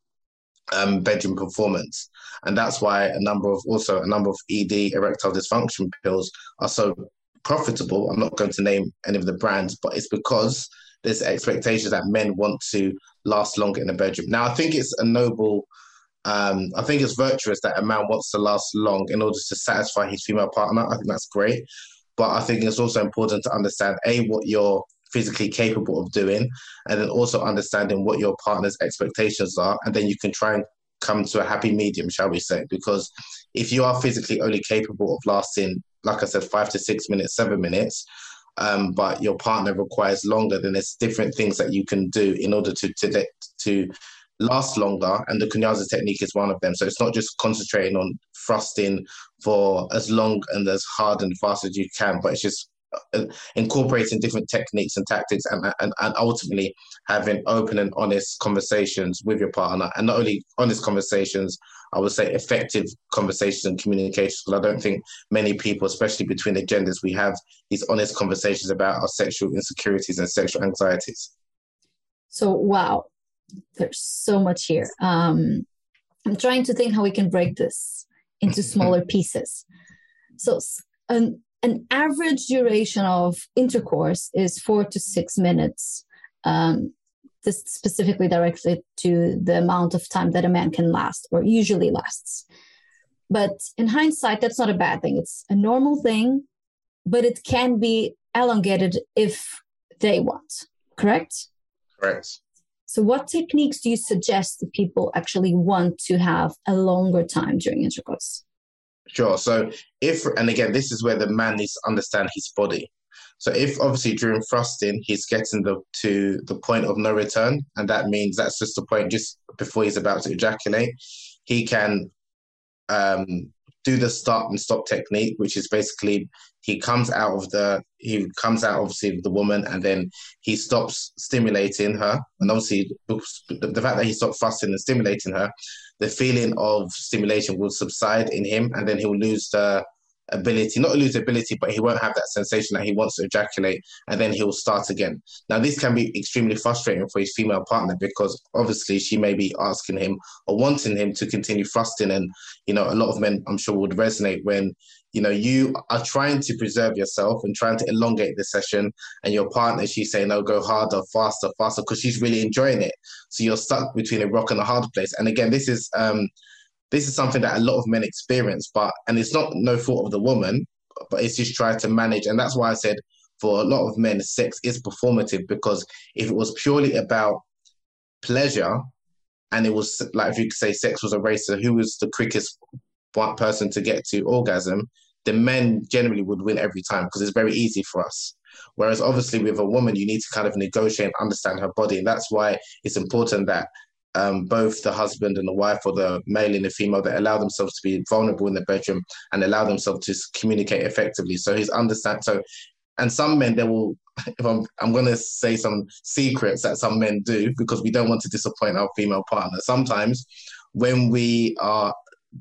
um, 0.72 1.02
bedroom 1.02 1.37
performance. 1.37 2.08
And 2.44 2.56
that's 2.56 2.81
why 2.81 3.06
a 3.06 3.20
number 3.20 3.50
of 3.50 3.62
also 3.67 4.02
a 4.02 4.06
number 4.06 4.31
of 4.31 4.38
ED 4.50 4.93
erectile 4.93 5.32
dysfunction 5.32 5.90
pills 6.02 6.31
are 6.61 6.69
so 6.69 6.94
profitable. 7.43 8.11
I'm 8.11 8.20
not 8.20 8.37
going 8.37 8.52
to 8.52 8.62
name 8.62 8.93
any 9.06 9.19
of 9.19 9.26
the 9.26 9.34
brands, 9.34 9.76
but 9.82 9.96
it's 9.96 10.08
because 10.08 10.69
there's 11.02 11.23
expectations 11.23 11.90
that 11.90 12.06
men 12.06 12.37
want 12.37 12.62
to 12.70 12.93
last 13.25 13.58
longer 13.58 13.81
in 13.81 13.87
the 13.87 13.94
bedroom. 13.94 14.28
Now, 14.28 14.44
I 14.44 14.55
think 14.55 14.75
it's 14.75 14.94
a 14.99 15.05
noble, 15.05 15.66
um, 16.25 16.70
I 16.76 16.82
think 16.82 17.02
it's 17.02 17.14
virtuous 17.14 17.61
that 17.62 17.78
a 17.78 17.82
man 17.82 18.06
wants 18.08 18.31
to 18.32 18.38
last 18.38 18.75
long 18.75 19.06
in 19.11 19.23
order 19.23 19.38
to 19.49 19.56
satisfy 19.56 20.11
his 20.11 20.25
female 20.25 20.50
partner. 20.55 20.87
I 20.87 20.96
think 20.96 21.08
that's 21.08 21.28
great. 21.28 21.64
But 22.16 22.31
I 22.31 22.40
think 22.40 22.62
it's 22.62 22.78
also 22.78 23.00
important 23.00 23.44
to 23.44 23.52
understand 23.52 23.96
A, 24.06 24.26
what 24.26 24.46
your 24.46 24.84
physically 25.12 25.48
capable 25.48 26.00
of 26.00 26.12
doing, 26.12 26.48
and 26.88 27.00
then 27.00 27.08
also 27.08 27.42
understanding 27.42 28.04
what 28.04 28.18
your 28.18 28.36
partner's 28.44 28.76
expectations 28.82 29.58
are, 29.58 29.78
and 29.84 29.94
then 29.94 30.06
you 30.06 30.16
can 30.20 30.32
try 30.32 30.54
and 30.54 30.64
come 31.00 31.24
to 31.24 31.40
a 31.40 31.44
happy 31.44 31.72
medium, 31.72 32.08
shall 32.08 32.28
we 32.28 32.38
say? 32.38 32.64
Because 32.68 33.10
if 33.54 33.72
you 33.72 33.84
are 33.84 34.00
physically 34.00 34.40
only 34.40 34.62
capable 34.68 35.14
of 35.14 35.20
lasting, 35.26 35.82
like 36.04 36.22
I 36.22 36.26
said, 36.26 36.44
five 36.44 36.68
to 36.70 36.78
six 36.78 37.08
minutes, 37.08 37.34
seven 37.34 37.60
minutes, 37.60 38.04
um, 38.58 38.92
but 38.92 39.22
your 39.22 39.36
partner 39.36 39.74
requires 39.74 40.24
longer, 40.24 40.60
then 40.60 40.74
there's 40.74 40.96
different 41.00 41.34
things 41.34 41.56
that 41.56 41.72
you 41.72 41.84
can 41.84 42.08
do 42.10 42.36
in 42.38 42.52
order 42.52 42.72
to 42.72 42.92
to 42.94 43.26
to 43.62 43.88
last 44.38 44.76
longer. 44.76 45.24
And 45.28 45.40
the 45.40 45.46
Kunyaza 45.46 45.88
technique 45.88 46.22
is 46.22 46.34
one 46.34 46.50
of 46.50 46.60
them. 46.60 46.74
So 46.74 46.86
it's 46.86 47.00
not 47.00 47.14
just 47.14 47.36
concentrating 47.38 47.96
on 47.96 48.18
thrusting 48.46 49.04
for 49.42 49.88
as 49.94 50.10
long 50.10 50.42
and 50.52 50.66
as 50.68 50.84
hard 50.96 51.22
and 51.22 51.38
fast 51.38 51.64
as 51.64 51.76
you 51.76 51.86
can, 51.96 52.20
but 52.22 52.32
it's 52.32 52.42
just 52.42 52.69
incorporating 53.54 54.20
different 54.20 54.48
techniques 54.48 54.96
and 54.96 55.06
tactics 55.06 55.44
and, 55.50 55.64
and, 55.81 55.92
and 56.00 56.14
ultimately 56.16 56.75
having 57.06 57.42
open 57.46 57.78
and 57.78 57.92
honest 57.96 58.38
conversations 58.40 59.22
with 59.25 59.38
your 59.38 59.52
partner. 59.52 59.90
And 59.96 60.06
not 60.06 60.19
only 60.19 60.44
honest 60.58 60.82
conversations 60.82 61.58
i 61.92 61.98
would 61.98 62.12
say 62.12 62.32
effective 62.32 62.84
conversations 63.12 63.64
and 63.64 63.82
communications 63.82 64.44
because 64.46 64.60
i 64.60 64.62
don't 64.62 64.81
think 64.81 65.02
many 65.32 65.54
people 65.54 65.88
especially 65.88 66.25
between 66.25 66.54
the 66.54 66.64
genders 66.64 67.00
we 67.02 67.12
have 67.12 67.34
these 67.70 67.84
honest 67.84 68.16
conversations 68.16 68.70
about 68.70 69.00
our 69.00 69.08
sexual 69.08 69.54
insecurities 69.54 70.19
and 70.19 70.28
sexual 70.28 70.62
anxieties. 70.62 71.31
So 72.28 72.50
wow. 72.50 73.04
There's 73.76 73.98
so 73.98 74.38
much 74.38 74.66
here. 74.66 74.88
Um, 75.00 75.66
i'm 76.26 76.37
trying 76.37 76.62
to 76.64 76.75
think 76.75 76.94
how 76.94 77.02
we 77.02 77.10
can 77.10 77.31
break 77.31 77.56
this 77.56 78.06
into 78.40 78.62
smaller 78.75 79.04
pieces. 79.04 79.64
So 80.37 80.58
um, 81.08 81.40
an 81.62 81.86
average 81.90 82.46
duration 82.46 83.04
of 83.04 83.36
intercourse 83.54 84.30
is 84.34 84.58
four 84.58 84.84
to 84.84 84.98
six 84.98 85.36
minutes. 85.38 86.04
Um, 86.44 86.94
this 87.44 87.62
specifically 87.66 88.28
directed 88.28 88.80
to 88.98 89.38
the 89.42 89.58
amount 89.58 89.94
of 89.94 90.08
time 90.08 90.32
that 90.32 90.44
a 90.44 90.48
man 90.48 90.70
can 90.70 90.92
last 90.92 91.26
or 91.30 91.42
usually 91.42 91.90
lasts. 91.90 92.46
But 93.30 93.62
in 93.78 93.88
hindsight, 93.88 94.40
that's 94.40 94.58
not 94.58 94.70
a 94.70 94.74
bad 94.74 95.02
thing. 95.02 95.16
It's 95.16 95.44
a 95.48 95.54
normal 95.54 96.02
thing, 96.02 96.44
but 97.06 97.24
it 97.24 97.40
can 97.44 97.78
be 97.78 98.14
elongated 98.34 98.98
if 99.16 99.62
they 100.00 100.20
want, 100.20 100.66
correct? 100.96 101.48
Correct. 101.98 102.40
So, 102.86 103.02
what 103.02 103.28
techniques 103.28 103.80
do 103.80 103.90
you 103.90 103.96
suggest 103.96 104.58
that 104.60 104.72
people 104.72 105.12
actually 105.14 105.54
want 105.54 105.98
to 106.06 106.18
have 106.18 106.54
a 106.66 106.74
longer 106.74 107.24
time 107.24 107.58
during 107.58 107.84
intercourse? 107.84 108.44
Sure. 109.12 109.38
So 109.38 109.70
if 110.00 110.24
and 110.36 110.48
again, 110.48 110.72
this 110.72 110.92
is 110.92 111.02
where 111.02 111.16
the 111.16 111.28
man 111.28 111.56
needs 111.56 111.74
to 111.74 111.80
understand 111.86 112.28
his 112.34 112.52
body. 112.56 112.90
So 113.38 113.50
if 113.52 113.80
obviously 113.80 114.14
during 114.14 114.42
thrusting 114.42 115.02
he's 115.04 115.26
getting 115.26 115.62
the 115.62 115.80
to 116.02 116.40
the 116.44 116.56
point 116.56 116.84
of 116.84 116.96
no 116.96 117.12
return, 117.12 117.64
and 117.76 117.88
that 117.88 118.08
means 118.08 118.36
that's 118.36 118.58
just 118.58 118.76
the 118.76 118.86
point 118.86 119.10
just 119.10 119.38
before 119.58 119.84
he's 119.84 119.96
about 119.96 120.22
to 120.22 120.32
ejaculate, 120.32 120.94
he 121.44 121.66
can 121.66 122.10
um, 122.88 123.50
do 123.84 123.96
the 123.96 124.10
start 124.10 124.50
and 124.50 124.60
stop 124.60 124.86
technique, 124.86 125.34
which 125.38 125.56
is 125.56 125.68
basically 125.68 126.28
he 126.62 126.78
comes 126.78 127.10
out 127.10 127.34
of 127.34 127.48
the 127.50 127.82
he 127.98 128.30
comes 128.40 128.62
out 128.62 128.80
obviously 128.80 129.12
with 129.12 129.24
the 129.24 129.30
woman 129.30 129.64
and 129.66 129.82
then 129.82 130.10
he 130.40 130.54
stops 130.54 131.12
stimulating 131.18 131.96
her, 131.96 132.20
and 132.40 132.50
obviously 132.50 132.90
the, 133.08 133.20
the 133.72 133.82
fact 133.82 133.96
that 133.96 134.06
he 134.06 134.12
stopped 134.12 134.38
thrusting 134.38 134.70
and 134.70 134.80
stimulating 134.80 135.32
her 135.32 135.50
the 136.00 136.08
feeling 136.08 136.55
of 136.56 136.91
stimulation 136.91 137.58
will 137.58 137.70
subside 137.70 138.31
in 138.31 138.44
him, 138.44 138.70
and 138.75 138.88
then 138.88 138.99
he'll 138.99 139.17
lose 139.17 139.49
the 139.50 139.85
ability, 140.32 140.81
not 140.81 140.97
lose 140.97 141.12
the 141.12 141.20
ability, 141.20 141.56
but 141.61 141.70
he 141.70 141.81
won't 141.81 142.00
have 142.00 142.14
that 142.14 142.29
sensation 142.29 142.76
that 142.76 142.85
he 142.85 142.93
wants 142.93 143.17
to 143.17 143.25
ejaculate, 143.25 143.82
and 144.08 144.20
then 144.20 144.32
he'll 144.32 144.52
start 144.52 144.88
again. 144.90 145.23
Now, 145.49 145.59
this 145.59 145.78
can 145.78 145.95
be 145.95 146.16
extremely 146.19 146.57
frustrating 146.57 147.09
for 147.09 147.21
his 147.21 147.33
female 147.37 147.64
partner 147.69 147.97
because 147.99 148.40
obviously 148.54 148.99
she 148.99 149.16
may 149.16 149.35
be 149.35 149.54
asking 149.61 149.99
him 149.99 150.19
or 150.47 150.57
wanting 150.57 150.97
him 150.97 151.12
to 151.14 151.26
continue 151.26 151.64
thrusting, 151.64 152.11
and 152.11 152.30
you 152.66 152.75
know, 152.75 152.88
a 152.88 152.95
lot 152.95 153.11
of 153.11 153.21
men, 153.21 153.42
I'm 153.47 153.59
sure, 153.59 153.76
would 153.76 153.92
resonate 153.92 154.45
when 154.45 154.75
you 155.12 155.21
know 155.21 155.31
you 155.31 155.75
are 155.90 156.02
trying 156.05 156.40
to 156.40 156.57
preserve 156.57 156.97
yourself 156.97 157.43
and 157.45 157.55
trying 157.55 157.79
to 157.79 157.85
elongate 157.88 158.37
the 158.37 158.45
session 158.45 158.93
and 159.25 159.35
your 159.35 159.49
partner 159.50 159.87
she's 159.87 160.12
saying 160.12 160.29
no 160.29 160.43
go 160.43 160.62
harder 160.62 161.00
faster 161.12 161.49
faster 161.59 161.83
because 161.83 162.00
she's 162.00 162.23
really 162.23 162.43
enjoying 162.43 162.83
it. 162.83 162.95
So 163.29 163.45
you're 163.45 163.57
stuck 163.57 163.95
between 163.95 164.23
a 164.23 164.29
rock 164.29 164.50
and 164.50 164.61
a 164.61 164.64
hard 164.64 164.85
place. 164.95 165.12
And 165.19 165.29
again 165.29 165.50
this 165.50 165.69
is 165.69 165.88
um 165.97 166.29
this 166.90 167.09
is 167.09 167.14
something 167.14 167.43
that 167.43 167.59
a 167.59 167.61
lot 167.61 167.79
of 167.79 167.87
men 167.87 168.05
experience 168.05 168.71
but 168.73 168.93
and 169.09 169.19
it's 169.19 169.35
not 169.35 169.52
no 169.55 169.76
fault 169.76 170.07
of 170.07 170.11
the 170.11 170.21
woman 170.21 170.67
but 171.11 171.23
it's 171.23 171.37
just 171.37 171.55
trying 171.55 171.79
to 171.79 171.88
manage. 171.88 172.26
And 172.26 172.38
that's 172.38 172.57
why 172.57 172.71
i 172.71 172.75
said 172.75 172.97
for 173.40 173.61
a 173.61 173.64
lot 173.64 173.88
of 173.88 173.97
men 173.97 174.21
sex 174.21 174.59
is 174.62 174.83
performative 174.83 175.47
because 175.49 175.85
if 176.14 176.31
it 176.31 176.37
was 176.37 176.52
purely 176.62 176.95
about 176.97 177.40
pleasure 178.23 178.79
and 179.52 179.67
it 179.67 179.75
was 179.75 180.00
like 180.14 180.33
if 180.33 180.38
you 180.38 180.45
could 180.45 180.52
say 180.52 180.73
sex 180.73 181.02
was 181.02 181.12
a 181.12 181.21
race 181.21 181.49
who 181.49 181.75
was 181.75 181.97
the 181.99 182.09
quickest 182.12 182.59
one 183.14 183.37
person 183.37 183.71
to 183.71 183.81
get 183.81 184.05
to 184.07 184.23
orgasm, 184.23 184.88
the 185.25 185.33
men 185.33 185.83
generally 185.90 186.23
would 186.23 186.43
win 186.43 186.59
every 186.59 186.83
time 186.88 187.05
because 187.05 187.23
it's 187.23 187.33
very 187.33 187.52
easy 187.52 187.83
for 187.83 188.05
us. 188.05 188.35
Whereas 188.76 189.00
obviously 189.00 189.40
with 189.40 189.59
a 189.59 189.64
woman, 189.64 189.97
you 189.97 190.07
need 190.07 190.21
to 190.21 190.29
kind 190.33 190.47
of 190.47 190.57
negotiate 190.57 191.07
and 191.07 191.14
understand 191.21 191.61
her 191.61 191.73
body. 191.76 191.99
And 191.99 192.07
that's 192.07 192.31
why 192.31 192.59
it's 192.85 192.97
important 192.97 193.47
that 193.47 193.69
um, 194.14 194.47
both 194.47 194.83
the 194.83 194.93
husband 194.93 195.38
and 195.38 195.47
the 195.47 195.52
wife 195.52 195.81
or 195.85 195.93
the 195.93 196.21
male 196.26 196.55
and 196.55 196.64
the 196.64 196.71
female 196.71 197.02
that 197.02 197.19
allow 197.19 197.38
themselves 197.38 197.75
to 197.75 197.88
be 197.88 198.05
vulnerable 198.09 198.49
in 198.49 198.55
the 198.55 198.62
bedroom 198.62 199.02
and 199.33 199.45
allow 199.45 199.64
themselves 199.64 200.07
to 200.07 200.14
communicate 200.38 200.83
effectively. 200.83 201.37
So 201.37 201.55
he's 201.55 201.71
understand. 201.71 202.25
So, 202.25 202.43
and 202.99 203.12
some 203.12 203.38
men, 203.38 203.55
they 203.55 203.62
will, 203.62 203.97
if 204.26 204.45
I'm, 204.45 204.67
I'm 204.81 204.93
to 204.93 205.17
say 205.17 205.57
some 205.57 205.87
secrets 206.02 206.62
that 206.62 206.79
some 206.79 206.99
men 206.99 207.23
do 207.25 207.52
because 207.57 207.83
we 207.83 207.90
don't 207.90 208.09
want 208.09 208.21
to 208.23 208.29
disappoint 208.29 208.76
our 208.76 208.90
female 208.97 209.25
partner. 209.31 209.59
Sometimes 209.61 210.26
when 210.73 211.11
we 211.11 211.57
are 211.61 211.95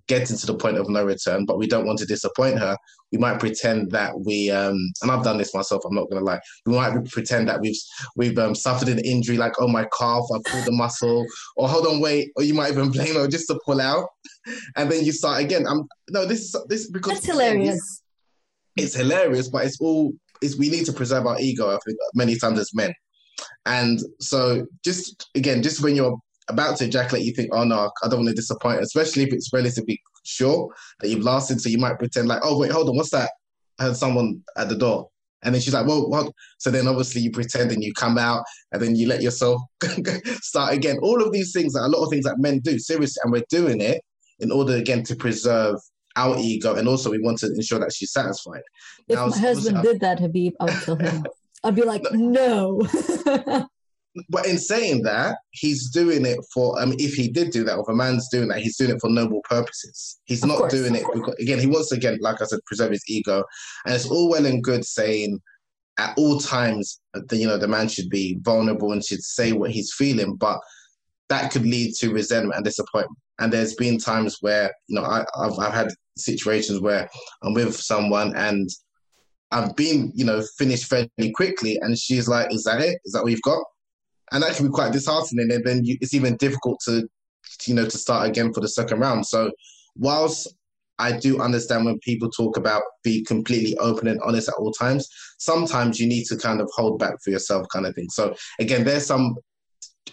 getting 0.07 0.37
to 0.37 0.45
the 0.45 0.53
point 0.53 0.77
of 0.77 0.89
no 0.89 1.03
return, 1.03 1.45
but 1.45 1.57
we 1.57 1.67
don't 1.67 1.85
want 1.85 1.99
to 1.99 2.05
disappoint 2.05 2.59
her, 2.59 2.77
we 3.11 3.17
might 3.17 3.39
pretend 3.39 3.91
that 3.91 4.13
we 4.19 4.51
um 4.51 4.77
and 5.01 5.11
I've 5.11 5.23
done 5.23 5.37
this 5.37 5.53
myself, 5.53 5.83
I'm 5.85 5.95
not 5.95 6.09
gonna 6.09 6.25
lie. 6.25 6.39
We 6.65 6.75
might 6.75 7.05
pretend 7.11 7.47
that 7.49 7.61
we've 7.61 7.79
we've 8.15 8.37
um, 8.37 8.55
suffered 8.55 8.89
an 8.89 8.99
injury 8.99 9.37
like 9.37 9.53
oh 9.59 9.67
my 9.67 9.87
calf, 9.97 10.23
I 10.33 10.39
pulled 10.49 10.67
a 10.67 10.71
muscle, 10.71 11.25
or 11.55 11.67
hold 11.67 11.87
on, 11.87 11.99
wait, 11.99 12.31
or 12.35 12.43
you 12.43 12.53
might 12.53 12.71
even 12.71 12.91
blame 12.91 13.15
her 13.15 13.27
just 13.27 13.47
to 13.47 13.59
pull 13.65 13.81
out. 13.81 14.07
And 14.75 14.91
then 14.91 15.03
you 15.03 15.11
start 15.11 15.41
again. 15.41 15.65
I'm 15.67 15.87
no, 16.09 16.25
this 16.25 16.41
is 16.41 16.55
this 16.67 16.89
because 16.89 17.13
That's 17.13 17.25
hilarious. 17.25 17.75
It's, 17.75 18.03
it's 18.75 18.95
hilarious, 18.95 19.49
but 19.49 19.65
it's 19.65 19.79
all 19.79 20.13
is 20.41 20.57
we 20.57 20.69
need 20.69 20.85
to 20.85 20.93
preserve 20.93 21.25
our 21.25 21.39
ego, 21.39 21.67
I 21.67 21.77
think, 21.85 21.97
many 22.13 22.37
times 22.37 22.59
as 22.59 22.73
men. 22.73 22.93
And 23.65 23.99
so 24.19 24.65
just 24.83 25.29
again, 25.35 25.63
just 25.63 25.83
when 25.83 25.95
you're 25.95 26.17
about 26.49 26.77
to 26.77 26.85
ejaculate, 26.85 27.25
you 27.25 27.33
think, 27.33 27.49
oh 27.53 27.63
no, 27.63 27.91
I 28.03 28.07
don't 28.07 28.19
want 28.19 28.29
to 28.29 28.35
disappoint, 28.35 28.81
especially 28.81 29.23
if 29.23 29.33
it's 29.33 29.53
relatively 29.53 30.01
sure 30.23 30.73
that 30.99 31.09
you've 31.09 31.23
lasted. 31.23 31.61
So 31.61 31.69
you 31.69 31.77
might 31.77 31.99
pretend 31.99 32.27
like, 32.27 32.41
oh 32.43 32.57
wait, 32.57 32.71
hold 32.71 32.89
on, 32.89 32.97
what's 32.97 33.11
that? 33.11 33.31
I 33.79 33.83
heard 33.85 33.97
someone 33.97 34.43
at 34.57 34.69
the 34.69 34.75
door. 34.75 35.09
And 35.41 35.55
then 35.55 35.61
she's 35.61 35.73
like, 35.73 35.87
well, 35.87 36.09
what? 36.09 36.33
So 36.57 36.69
then 36.69 36.87
obviously 36.87 37.21
you 37.21 37.31
pretend 37.31 37.71
and 37.71 37.81
you 37.81 37.93
come 37.93 38.17
out 38.17 38.43
and 38.73 38.81
then 38.81 38.95
you 38.95 39.07
let 39.07 39.21
yourself 39.21 39.61
start 40.41 40.73
again. 40.73 40.97
All 41.01 41.23
of 41.23 41.31
these 41.31 41.53
things, 41.53 41.73
that 41.73 41.85
a 41.85 41.87
lot 41.87 42.03
of 42.03 42.09
things 42.09 42.25
that 42.25 42.39
men 42.39 42.59
do, 42.59 42.77
seriously, 42.77 43.21
and 43.23 43.31
we're 43.31 43.45
doing 43.49 43.79
it 43.79 44.01
in 44.39 44.51
order 44.51 44.75
again 44.75 45.03
to 45.03 45.15
preserve 45.15 45.77
our 46.15 46.35
ego 46.39 46.75
and 46.75 46.87
also 46.87 47.11
we 47.11 47.19
want 47.19 47.37
to 47.37 47.47
ensure 47.47 47.79
that 47.79 47.93
she's 47.93 48.11
satisfied. 48.11 48.61
If 49.07 49.15
now, 49.15 49.27
my 49.27 49.37
husband 49.37 49.81
did 49.81 50.01
that, 50.01 50.19
Habeeb, 50.19 50.53
I 50.59 50.65
would 50.65 50.83
kill 50.83 50.95
him. 50.97 51.23
I'd 51.63 51.75
be 51.75 51.83
like, 51.83 52.03
no. 52.11 52.81
but 54.29 54.45
in 54.45 54.57
saying 54.57 55.03
that, 55.03 55.37
he's 55.51 55.89
doing 55.89 56.25
it 56.25 56.39
for. 56.53 56.79
I 56.79 56.85
mean, 56.85 56.99
if 56.99 57.13
he 57.13 57.29
did 57.29 57.51
do 57.51 57.63
that, 57.65 57.75
or 57.75 57.81
if 57.81 57.89
a 57.89 57.93
man's 57.93 58.27
doing 58.29 58.47
that, 58.49 58.59
he's 58.59 58.77
doing 58.77 58.91
it 58.91 59.01
for 59.01 59.09
noble 59.09 59.41
purposes. 59.47 60.19
He's 60.25 60.43
of 60.43 60.49
not 60.49 60.57
course, 60.59 60.73
doing 60.73 60.95
it 60.95 61.03
because, 61.13 61.35
again, 61.39 61.59
he 61.59 61.67
wants 61.67 61.89
to 61.89 61.95
again, 61.95 62.17
like 62.21 62.41
I 62.41 62.45
said, 62.45 62.59
preserve 62.65 62.91
his 62.91 63.03
ego, 63.07 63.43
and 63.85 63.93
it's 63.93 64.09
all 64.09 64.29
well 64.29 64.45
and 64.45 64.63
good 64.63 64.85
saying 64.85 65.39
at 65.99 66.17
all 66.17 66.39
times, 66.39 67.01
the, 67.13 67.37
you 67.37 67.45
know, 67.45 67.57
the 67.57 67.67
man 67.67 67.89
should 67.89 68.09
be 68.09 68.39
vulnerable 68.41 68.93
and 68.93 69.03
should 69.03 69.21
say 69.21 69.51
what 69.51 69.69
he's 69.69 69.93
feeling, 69.93 70.35
but 70.35 70.59
that 71.27 71.51
could 71.51 71.65
lead 71.65 71.93
to 71.95 72.13
resentment 72.13 72.55
and 72.55 72.63
disappointment. 72.63 73.17
And 73.39 73.51
there's 73.51 73.75
been 73.75 73.97
times 73.97 74.37
where, 74.39 74.71
you 74.87 74.95
know, 74.95 75.03
I, 75.03 75.25
have 75.43 75.59
I've 75.59 75.73
had 75.73 75.89
situations 76.17 76.79
where 76.79 77.09
I'm 77.43 77.53
with 77.53 77.75
someone 77.75 78.35
and 78.35 78.69
I've 79.51 79.75
been, 79.75 80.11
you 80.15 80.25
know, 80.25 80.41
finished 80.57 80.85
fairly 80.85 81.31
quickly, 81.33 81.79
and 81.81 81.97
she's 81.97 82.27
like, 82.27 82.53
"Is 82.53 82.63
that 82.65 82.81
it? 82.81 82.99
Is 83.03 83.13
that 83.13 83.23
what 83.23 83.31
you've 83.31 83.41
got?" 83.41 83.63
And 84.31 84.43
that 84.43 84.55
can 84.55 84.67
be 84.67 84.71
quite 84.71 84.93
disheartening, 84.93 85.51
and 85.51 85.63
then 85.63 85.83
you, 85.83 85.97
it's 86.01 86.13
even 86.13 86.37
difficult 86.37 86.79
to, 86.85 87.07
you 87.65 87.73
know, 87.73 87.85
to 87.85 87.97
start 87.97 88.27
again 88.27 88.53
for 88.53 88.61
the 88.61 88.67
second 88.67 88.99
round. 88.99 89.25
So, 89.25 89.51
whilst 89.95 90.53
I 90.99 91.13
do 91.17 91.39
understand 91.39 91.85
when 91.85 91.99
people 91.99 92.29
talk 92.29 92.57
about 92.57 92.83
be 93.03 93.23
completely 93.23 93.77
open 93.77 94.07
and 94.07 94.21
honest 94.21 94.49
at 94.49 94.55
all 94.55 94.71
times, 94.71 95.07
sometimes 95.39 95.99
you 95.99 96.07
need 96.07 96.25
to 96.25 96.37
kind 96.37 96.61
of 96.61 96.69
hold 96.73 96.99
back 96.99 97.15
for 97.23 97.31
yourself, 97.31 97.67
kind 97.71 97.85
of 97.85 97.95
thing. 97.95 98.09
So, 98.09 98.35
again, 98.59 98.83
there's 98.83 99.05
some, 99.05 99.35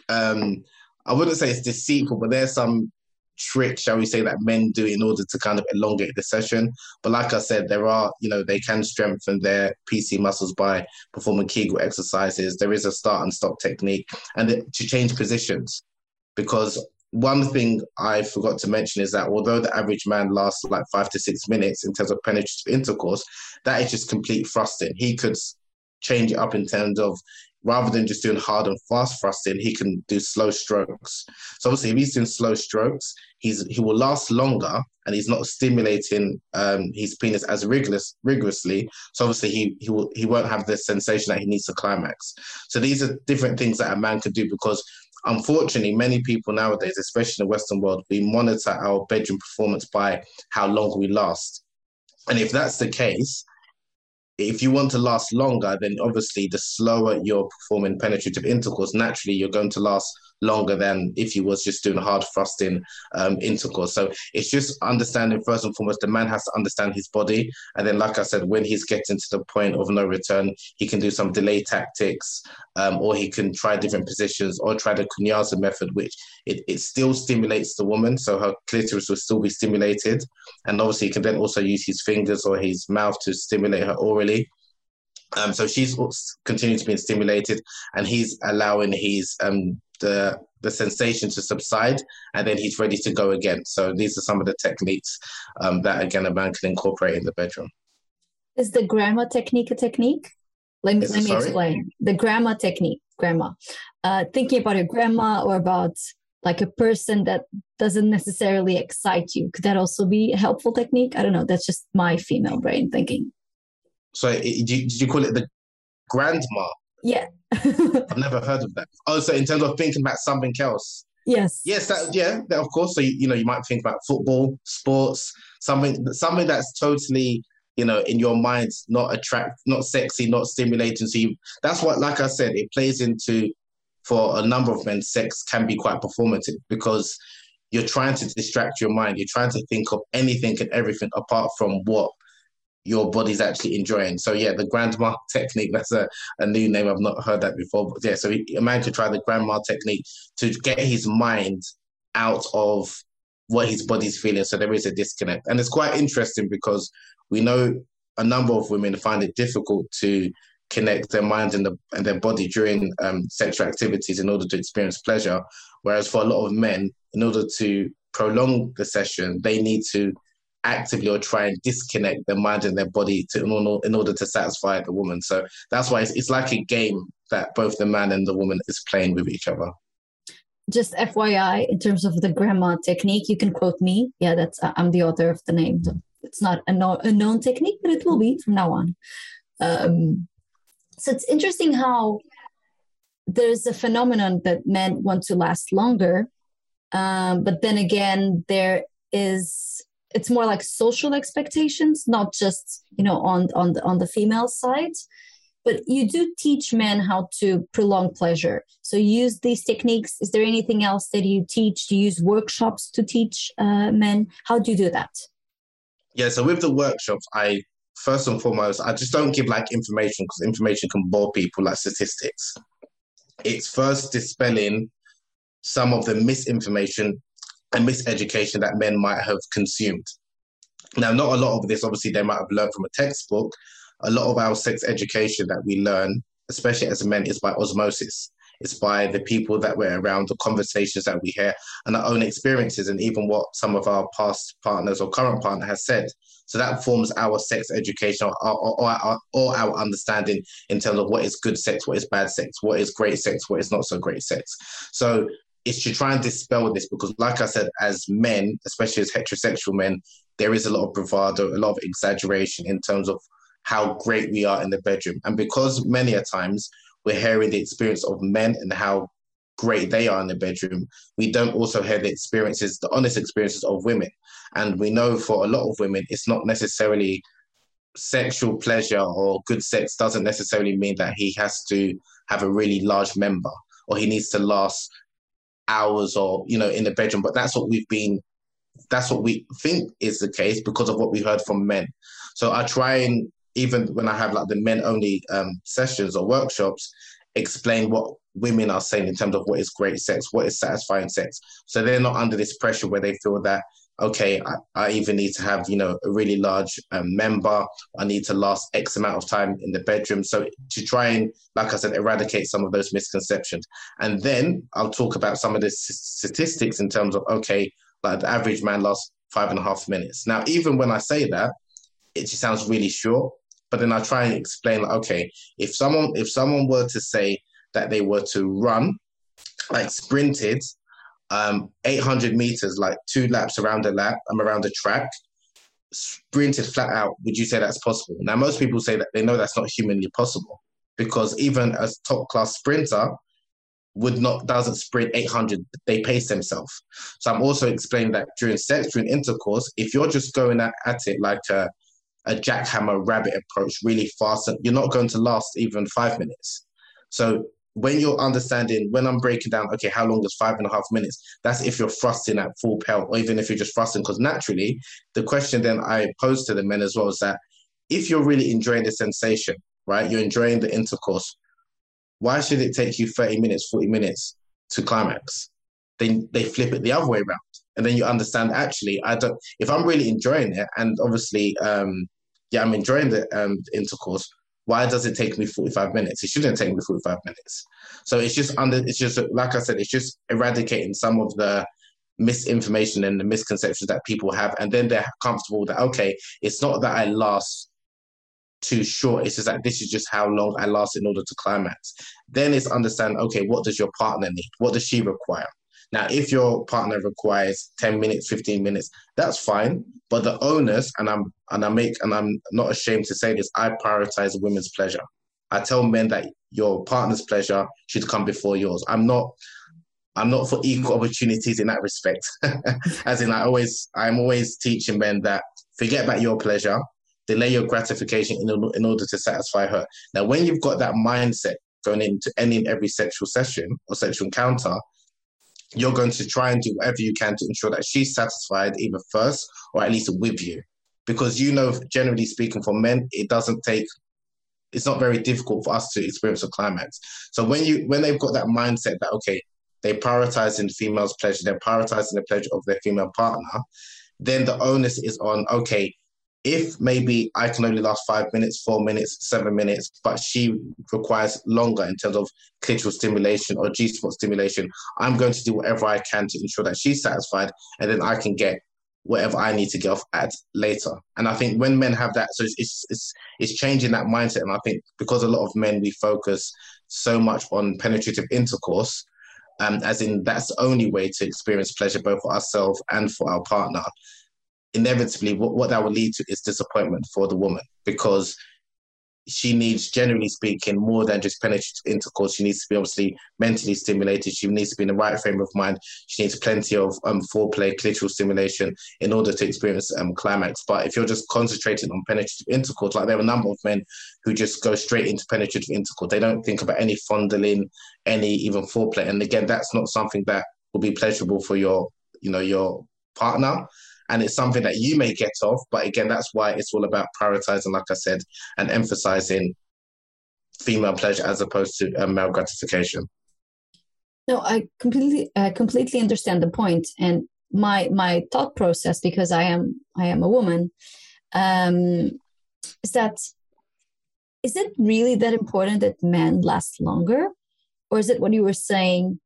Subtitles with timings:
[0.09, 0.65] um,
[1.05, 2.91] I wouldn't say it's deceitful, but there's some
[3.37, 6.73] trick, shall we say, that men do in order to kind of elongate the session.
[7.03, 10.87] But like I said, there are, you know, they can strengthen their PC muscles by
[11.13, 12.57] performing Kegel exercises.
[12.57, 15.83] There is a start and stop technique, and to change positions.
[16.35, 20.85] Because one thing I forgot to mention is that although the average man lasts like
[20.93, 23.25] five to six minutes in terms of penetrative intercourse,
[23.65, 24.93] that is just complete thrusting.
[24.97, 25.37] He could
[26.01, 27.19] change it up in terms of
[27.67, 31.27] rather than just doing hard and fast thrusting, he can do slow strokes.
[31.59, 35.47] So obviously, if he's doing slow strokes, he's he will last longer and he's not
[35.47, 38.89] stimulating um, his penis as rigorous, rigorously.
[39.13, 42.35] So obviously, he he will he won't have the sensation that he needs to climax.
[42.69, 44.83] So these are different things that a man can do because.
[45.29, 50.23] Unfortunately, many people nowadays, especially in the Western world, we monitor our bedroom performance by
[50.51, 51.65] how long we last.
[52.29, 53.45] And if that's the case,
[54.39, 59.37] if you want to last longer, then obviously the slower you're performing penetrative intercourse, naturally
[59.37, 60.13] you're going to last
[60.43, 62.83] longer than if you was just doing hard thrusting
[63.15, 63.95] um, intercourse.
[63.95, 67.51] So it's just understanding first and foremost, the man has to understand his body.
[67.77, 70.87] And then, like I said, when he's getting to the point of no return, he
[70.87, 72.43] can do some delay tactics
[72.77, 76.15] um, or he can try different positions or try the Kunyaza method, which
[76.45, 78.19] it, it still stimulates the woman.
[78.19, 80.23] So her clitoris will still be stimulated.
[80.67, 83.95] And obviously, he can then also use his fingers or his mouth to stimulate her
[83.95, 84.49] orally.
[85.37, 85.97] Um, so she's
[86.45, 87.61] continuing to be stimulated,
[87.97, 92.01] and he's allowing his um, the the sensation to subside,
[92.35, 93.65] and then he's ready to go again.
[93.65, 95.19] So these are some of the techniques
[95.61, 97.69] um, that again a man can incorporate in the bedroom.
[98.57, 100.31] Is the grandma technique a technique?
[100.83, 103.01] Let me let me explain the grandma technique.
[103.19, 103.53] Grandma,
[104.05, 105.97] uh, thinking about your grandma or about
[106.43, 107.43] like a person that
[107.79, 109.51] doesn't necessarily excite you.
[109.53, 111.17] Could that also be a helpful technique?
[111.17, 111.45] I don't know.
[111.45, 113.33] That's just my female brain thinking.
[114.15, 115.49] So did you, did you call it the
[116.09, 116.69] grandma?
[117.07, 117.27] Yeah.
[117.53, 118.89] I've never heard of that.
[119.07, 121.05] Oh, so in terms of thinking about something else.
[121.25, 121.61] Yes.
[121.65, 122.97] Yes, that yeah, that of course.
[122.97, 127.45] So you, you know, you might think about football, sports, something something that's totally,
[127.77, 131.07] you know, in your mind, not attract, not sexy, not stimulating.
[131.07, 133.53] So you, that's what, like I said, it plays into
[134.03, 137.17] for a number of men, sex can be quite performative because
[137.71, 139.19] you're trying to distract your mind.
[139.19, 142.11] You're trying to think of anything and everything apart from what
[142.87, 144.19] your body's actually enjoying.
[144.19, 146.89] So yeah, the grandma technique, that's a, a new name.
[146.89, 147.93] I've not heard that before.
[147.93, 150.05] But yeah, so a man could try the grandma technique
[150.39, 151.63] to get his mind
[152.15, 152.95] out of
[153.49, 154.45] what his body's feeling.
[154.45, 155.47] So there is a disconnect.
[155.47, 156.91] And it's quite interesting because
[157.31, 157.81] we know
[158.19, 160.31] a number of women find it difficult to
[160.71, 164.59] connect their mind and, the, and their body during um, sexual activities in order to
[164.59, 165.43] experience pleasure.
[165.83, 170.13] Whereas for a lot of men, in order to prolong the session, they need to
[170.67, 174.81] actively or try and disconnect their mind and their body to, in order to satisfy
[174.81, 175.23] the woman.
[175.23, 178.59] So that's why it's, it's like a game that both the man and the woman
[178.69, 179.71] is playing with each other.
[180.69, 184.11] Just FYI, in terms of the grandma technique, you can quote me.
[184.19, 185.83] Yeah, that's I'm the author of the name.
[186.23, 188.97] It's not a, no, a known technique, but it will be from now on.
[189.61, 190.27] Um,
[190.99, 192.21] so it's interesting how
[193.29, 196.29] there's a phenomenon that men want to last longer,
[196.93, 203.21] um, but then again, there is it's more like social expectations, not just you know
[203.23, 204.93] on on the on the female side.
[205.65, 208.63] But you do teach men how to prolong pleasure.
[208.83, 210.15] So use these techniques.
[210.21, 211.89] Is there anything else that you teach?
[211.89, 214.29] Do you use workshops to teach uh, men?
[214.45, 215.11] How do you do that?
[216.15, 217.63] Yeah, so with the workshops, I
[217.97, 221.77] first and foremost, I just don't give like information because information can bore people like
[221.77, 222.55] statistics.
[223.45, 224.89] It's first dispelling
[225.63, 227.21] some of the misinformation
[227.75, 230.07] and miseducation that men might have consumed.
[230.97, 233.53] Now, not a lot of this, obviously, they might have learned from a textbook.
[234.01, 238.31] A lot of our sex education that we learn, especially as men, is by osmosis.
[238.61, 241.55] It's by the people that we're around, the conversations that we hear,
[241.85, 245.67] and our own experiences, and even what some of our past partners or current partner
[245.67, 246.07] has said.
[246.47, 251.09] So that forms our sex education or, or, or, or, our understanding in terms of
[251.09, 253.85] what is good sex, what is bad sex, what is great sex, what is not
[253.85, 254.57] so great sex.
[254.93, 255.29] So
[255.67, 259.75] it's to try and dispel this because, like I said, as men, especially as heterosexual
[259.75, 260.01] men,
[260.39, 263.21] there is a lot of bravado, a lot of exaggeration in terms of
[263.65, 265.21] how great we are in the bedroom.
[265.25, 266.71] And because many a times
[267.05, 269.09] we're hearing the experience of men and how
[269.59, 270.87] great they are in the bedroom,
[271.19, 274.11] we don't also hear the experiences, the honest experiences of women.
[274.55, 277.23] And we know for a lot of women, it's not necessarily
[277.97, 282.81] sexual pleasure or good sex doesn't necessarily mean that he has to have a really
[282.81, 283.51] large member
[283.89, 284.91] or he needs to last
[285.69, 287.23] hours or you know in the bedroom.
[287.23, 288.21] But that's what we've been
[288.91, 291.89] that's what we think is the case because of what we heard from men.
[292.35, 296.27] So i try and even when i have like the men only um, sessions or
[296.27, 296.93] workshops
[297.35, 301.09] explain what women are saying in terms of what is great sex what is satisfying
[301.09, 301.41] sex.
[301.67, 303.65] So they're not under this pressure where they feel that
[304.01, 307.65] okay, I, I even need to have, you know, a really large um, member.
[307.99, 310.23] I need to last X amount of time in the bedroom.
[310.23, 313.67] So to try and, like I said, eradicate some of those misconceptions.
[314.01, 317.73] And then I'll talk about some of the statistics in terms of, okay,
[318.03, 320.27] like the average man lasts five and a half minutes.
[320.27, 321.53] Now, even when I say that,
[322.15, 323.33] it just sounds really short.
[323.71, 327.43] But then I try and explain, like, okay, if someone if someone were to say
[327.75, 328.95] that they were to run,
[329.71, 330.63] like sprinted
[331.31, 335.09] um, 800 meters, like two laps around a lap, I'm um, around the track,
[335.93, 338.17] sprinted flat out, would you say that's possible?
[338.21, 340.61] Now, most people say that they know that's not humanly possible
[340.97, 343.11] because even a top class sprinter
[343.95, 346.83] would not doesn't sprint 800 they pace themselves
[347.19, 351.01] so i'm also explaining that during sex during intercourse if you're just going at, at
[351.07, 351.69] it like a,
[352.27, 356.67] a jackhammer rabbit approach really fast you're not going to last even five minutes
[357.09, 357.45] so
[357.77, 360.85] when you're understanding, when I'm breaking down, okay, how long is five and a half
[360.91, 361.23] minutes?
[361.45, 364.01] That's if you're thrusting at full pelt, or even if you're just thrusting.
[364.01, 364.81] Because naturally,
[365.13, 367.39] the question then I pose to the men as well is that
[367.91, 371.37] if you're really enjoying the sensation, right, you're enjoying the intercourse,
[372.21, 374.37] why should it take you 30 minutes, 40 minutes
[374.71, 375.51] to climax?
[375.99, 377.41] Then they flip it the other way around.
[377.77, 382.07] And then you understand actually, I don't, if I'm really enjoying it, and obviously, um,
[382.53, 384.27] yeah, I'm enjoying the um, intercourse,
[384.67, 386.23] why does it take me 45 minutes?
[386.23, 387.65] It shouldn't take me 45 minutes.
[388.05, 391.67] So it's just under, it's just, like I said, it's just eradicating some of the
[392.19, 394.55] misinformation and the misconceptions that people have.
[394.59, 397.71] And then they're comfortable that, okay, it's not that I last
[398.61, 399.27] too short.
[399.27, 401.95] It's just that this is just how long I last in order to climax.
[402.29, 404.51] Then it's understand, okay, what does your partner need?
[404.59, 405.47] What does she require?
[405.93, 409.85] Now, if your partner requires 10 minutes, 15 minutes, that's fine.
[410.11, 413.51] But the onus, and I'm and I make and I'm not ashamed to say this,
[413.57, 415.03] I prioritize women's pleasure.
[415.51, 418.85] I tell men that your partner's pleasure should come before yours.
[418.89, 419.31] I'm not
[420.17, 422.27] I'm not for equal opportunities in that respect.
[423.05, 425.43] As in I always I'm always teaching men that
[425.79, 426.81] forget about your pleasure,
[427.27, 429.87] delay your gratification in, in order to satisfy her.
[430.15, 434.27] Now when you've got that mindset going into any and every sexual session or sexual
[434.27, 434.75] encounter,
[435.75, 439.01] you're going to try and do whatever you can to ensure that she's satisfied either
[439.11, 440.63] first or at least with you.
[441.07, 443.87] Because you know, generally speaking, for men, it doesn't take
[444.73, 447.01] it's not very difficult for us to experience a climax.
[447.33, 449.41] So when you when they've got that mindset that okay,
[449.83, 453.63] they prioritize in female's pleasure, they're prioritizing the pleasure of their female partner,
[454.21, 455.95] then the onus is on okay,
[456.47, 460.57] if maybe I can only last five minutes, four minutes, seven minutes, but she
[460.93, 462.31] requires longer in terms of
[462.63, 466.65] clitoral stimulation or G spot stimulation, I'm going to do whatever I can to ensure
[466.65, 468.61] that she's satisfied and then I can get
[469.03, 470.93] whatever I need to get off at later.
[471.17, 474.43] And I think when men have that, so it's, it's, it's changing that mindset.
[474.43, 476.53] And I think because a lot of men, we focus
[476.87, 479.05] so much on penetrative intercourse,
[479.59, 483.29] um, as in that's the only way to experience pleasure both for ourselves and for
[483.29, 483.83] our partner
[484.77, 488.37] inevitably what, what that will lead to is disappointment for the woman because
[489.29, 492.35] she needs, generally speaking, more than just penetrative intercourse.
[492.35, 494.33] She needs to be obviously mentally stimulated.
[494.33, 495.79] She needs to be in the right frame of mind.
[496.07, 500.63] She needs plenty of um, foreplay, clitoral stimulation in order to experience um, climax.
[500.67, 503.85] But if you're just concentrating on penetrative intercourse, like there are a number of men
[504.25, 507.69] who just go straight into penetrative intercourse, they don't think about any fondling,
[508.07, 509.09] any even foreplay.
[509.09, 511.89] And again, that's not something that will be pleasurable for your,
[512.21, 512.85] you know, your
[513.17, 513.67] partner
[514.09, 515.63] and it's something that you may get off.
[515.71, 518.21] But again, that's why it's all about prioritizing, like I said,
[518.59, 519.55] and emphasizing
[520.61, 523.09] female pleasure as opposed to uh, male gratification.
[524.29, 529.45] No, I completely uh, completely understand the point, and my my thought process because I
[529.45, 530.73] am I am a woman,
[531.33, 532.19] um,
[532.83, 533.19] is that
[534.43, 537.29] is it really that important that men last longer,
[537.91, 539.21] or is it what you were saying?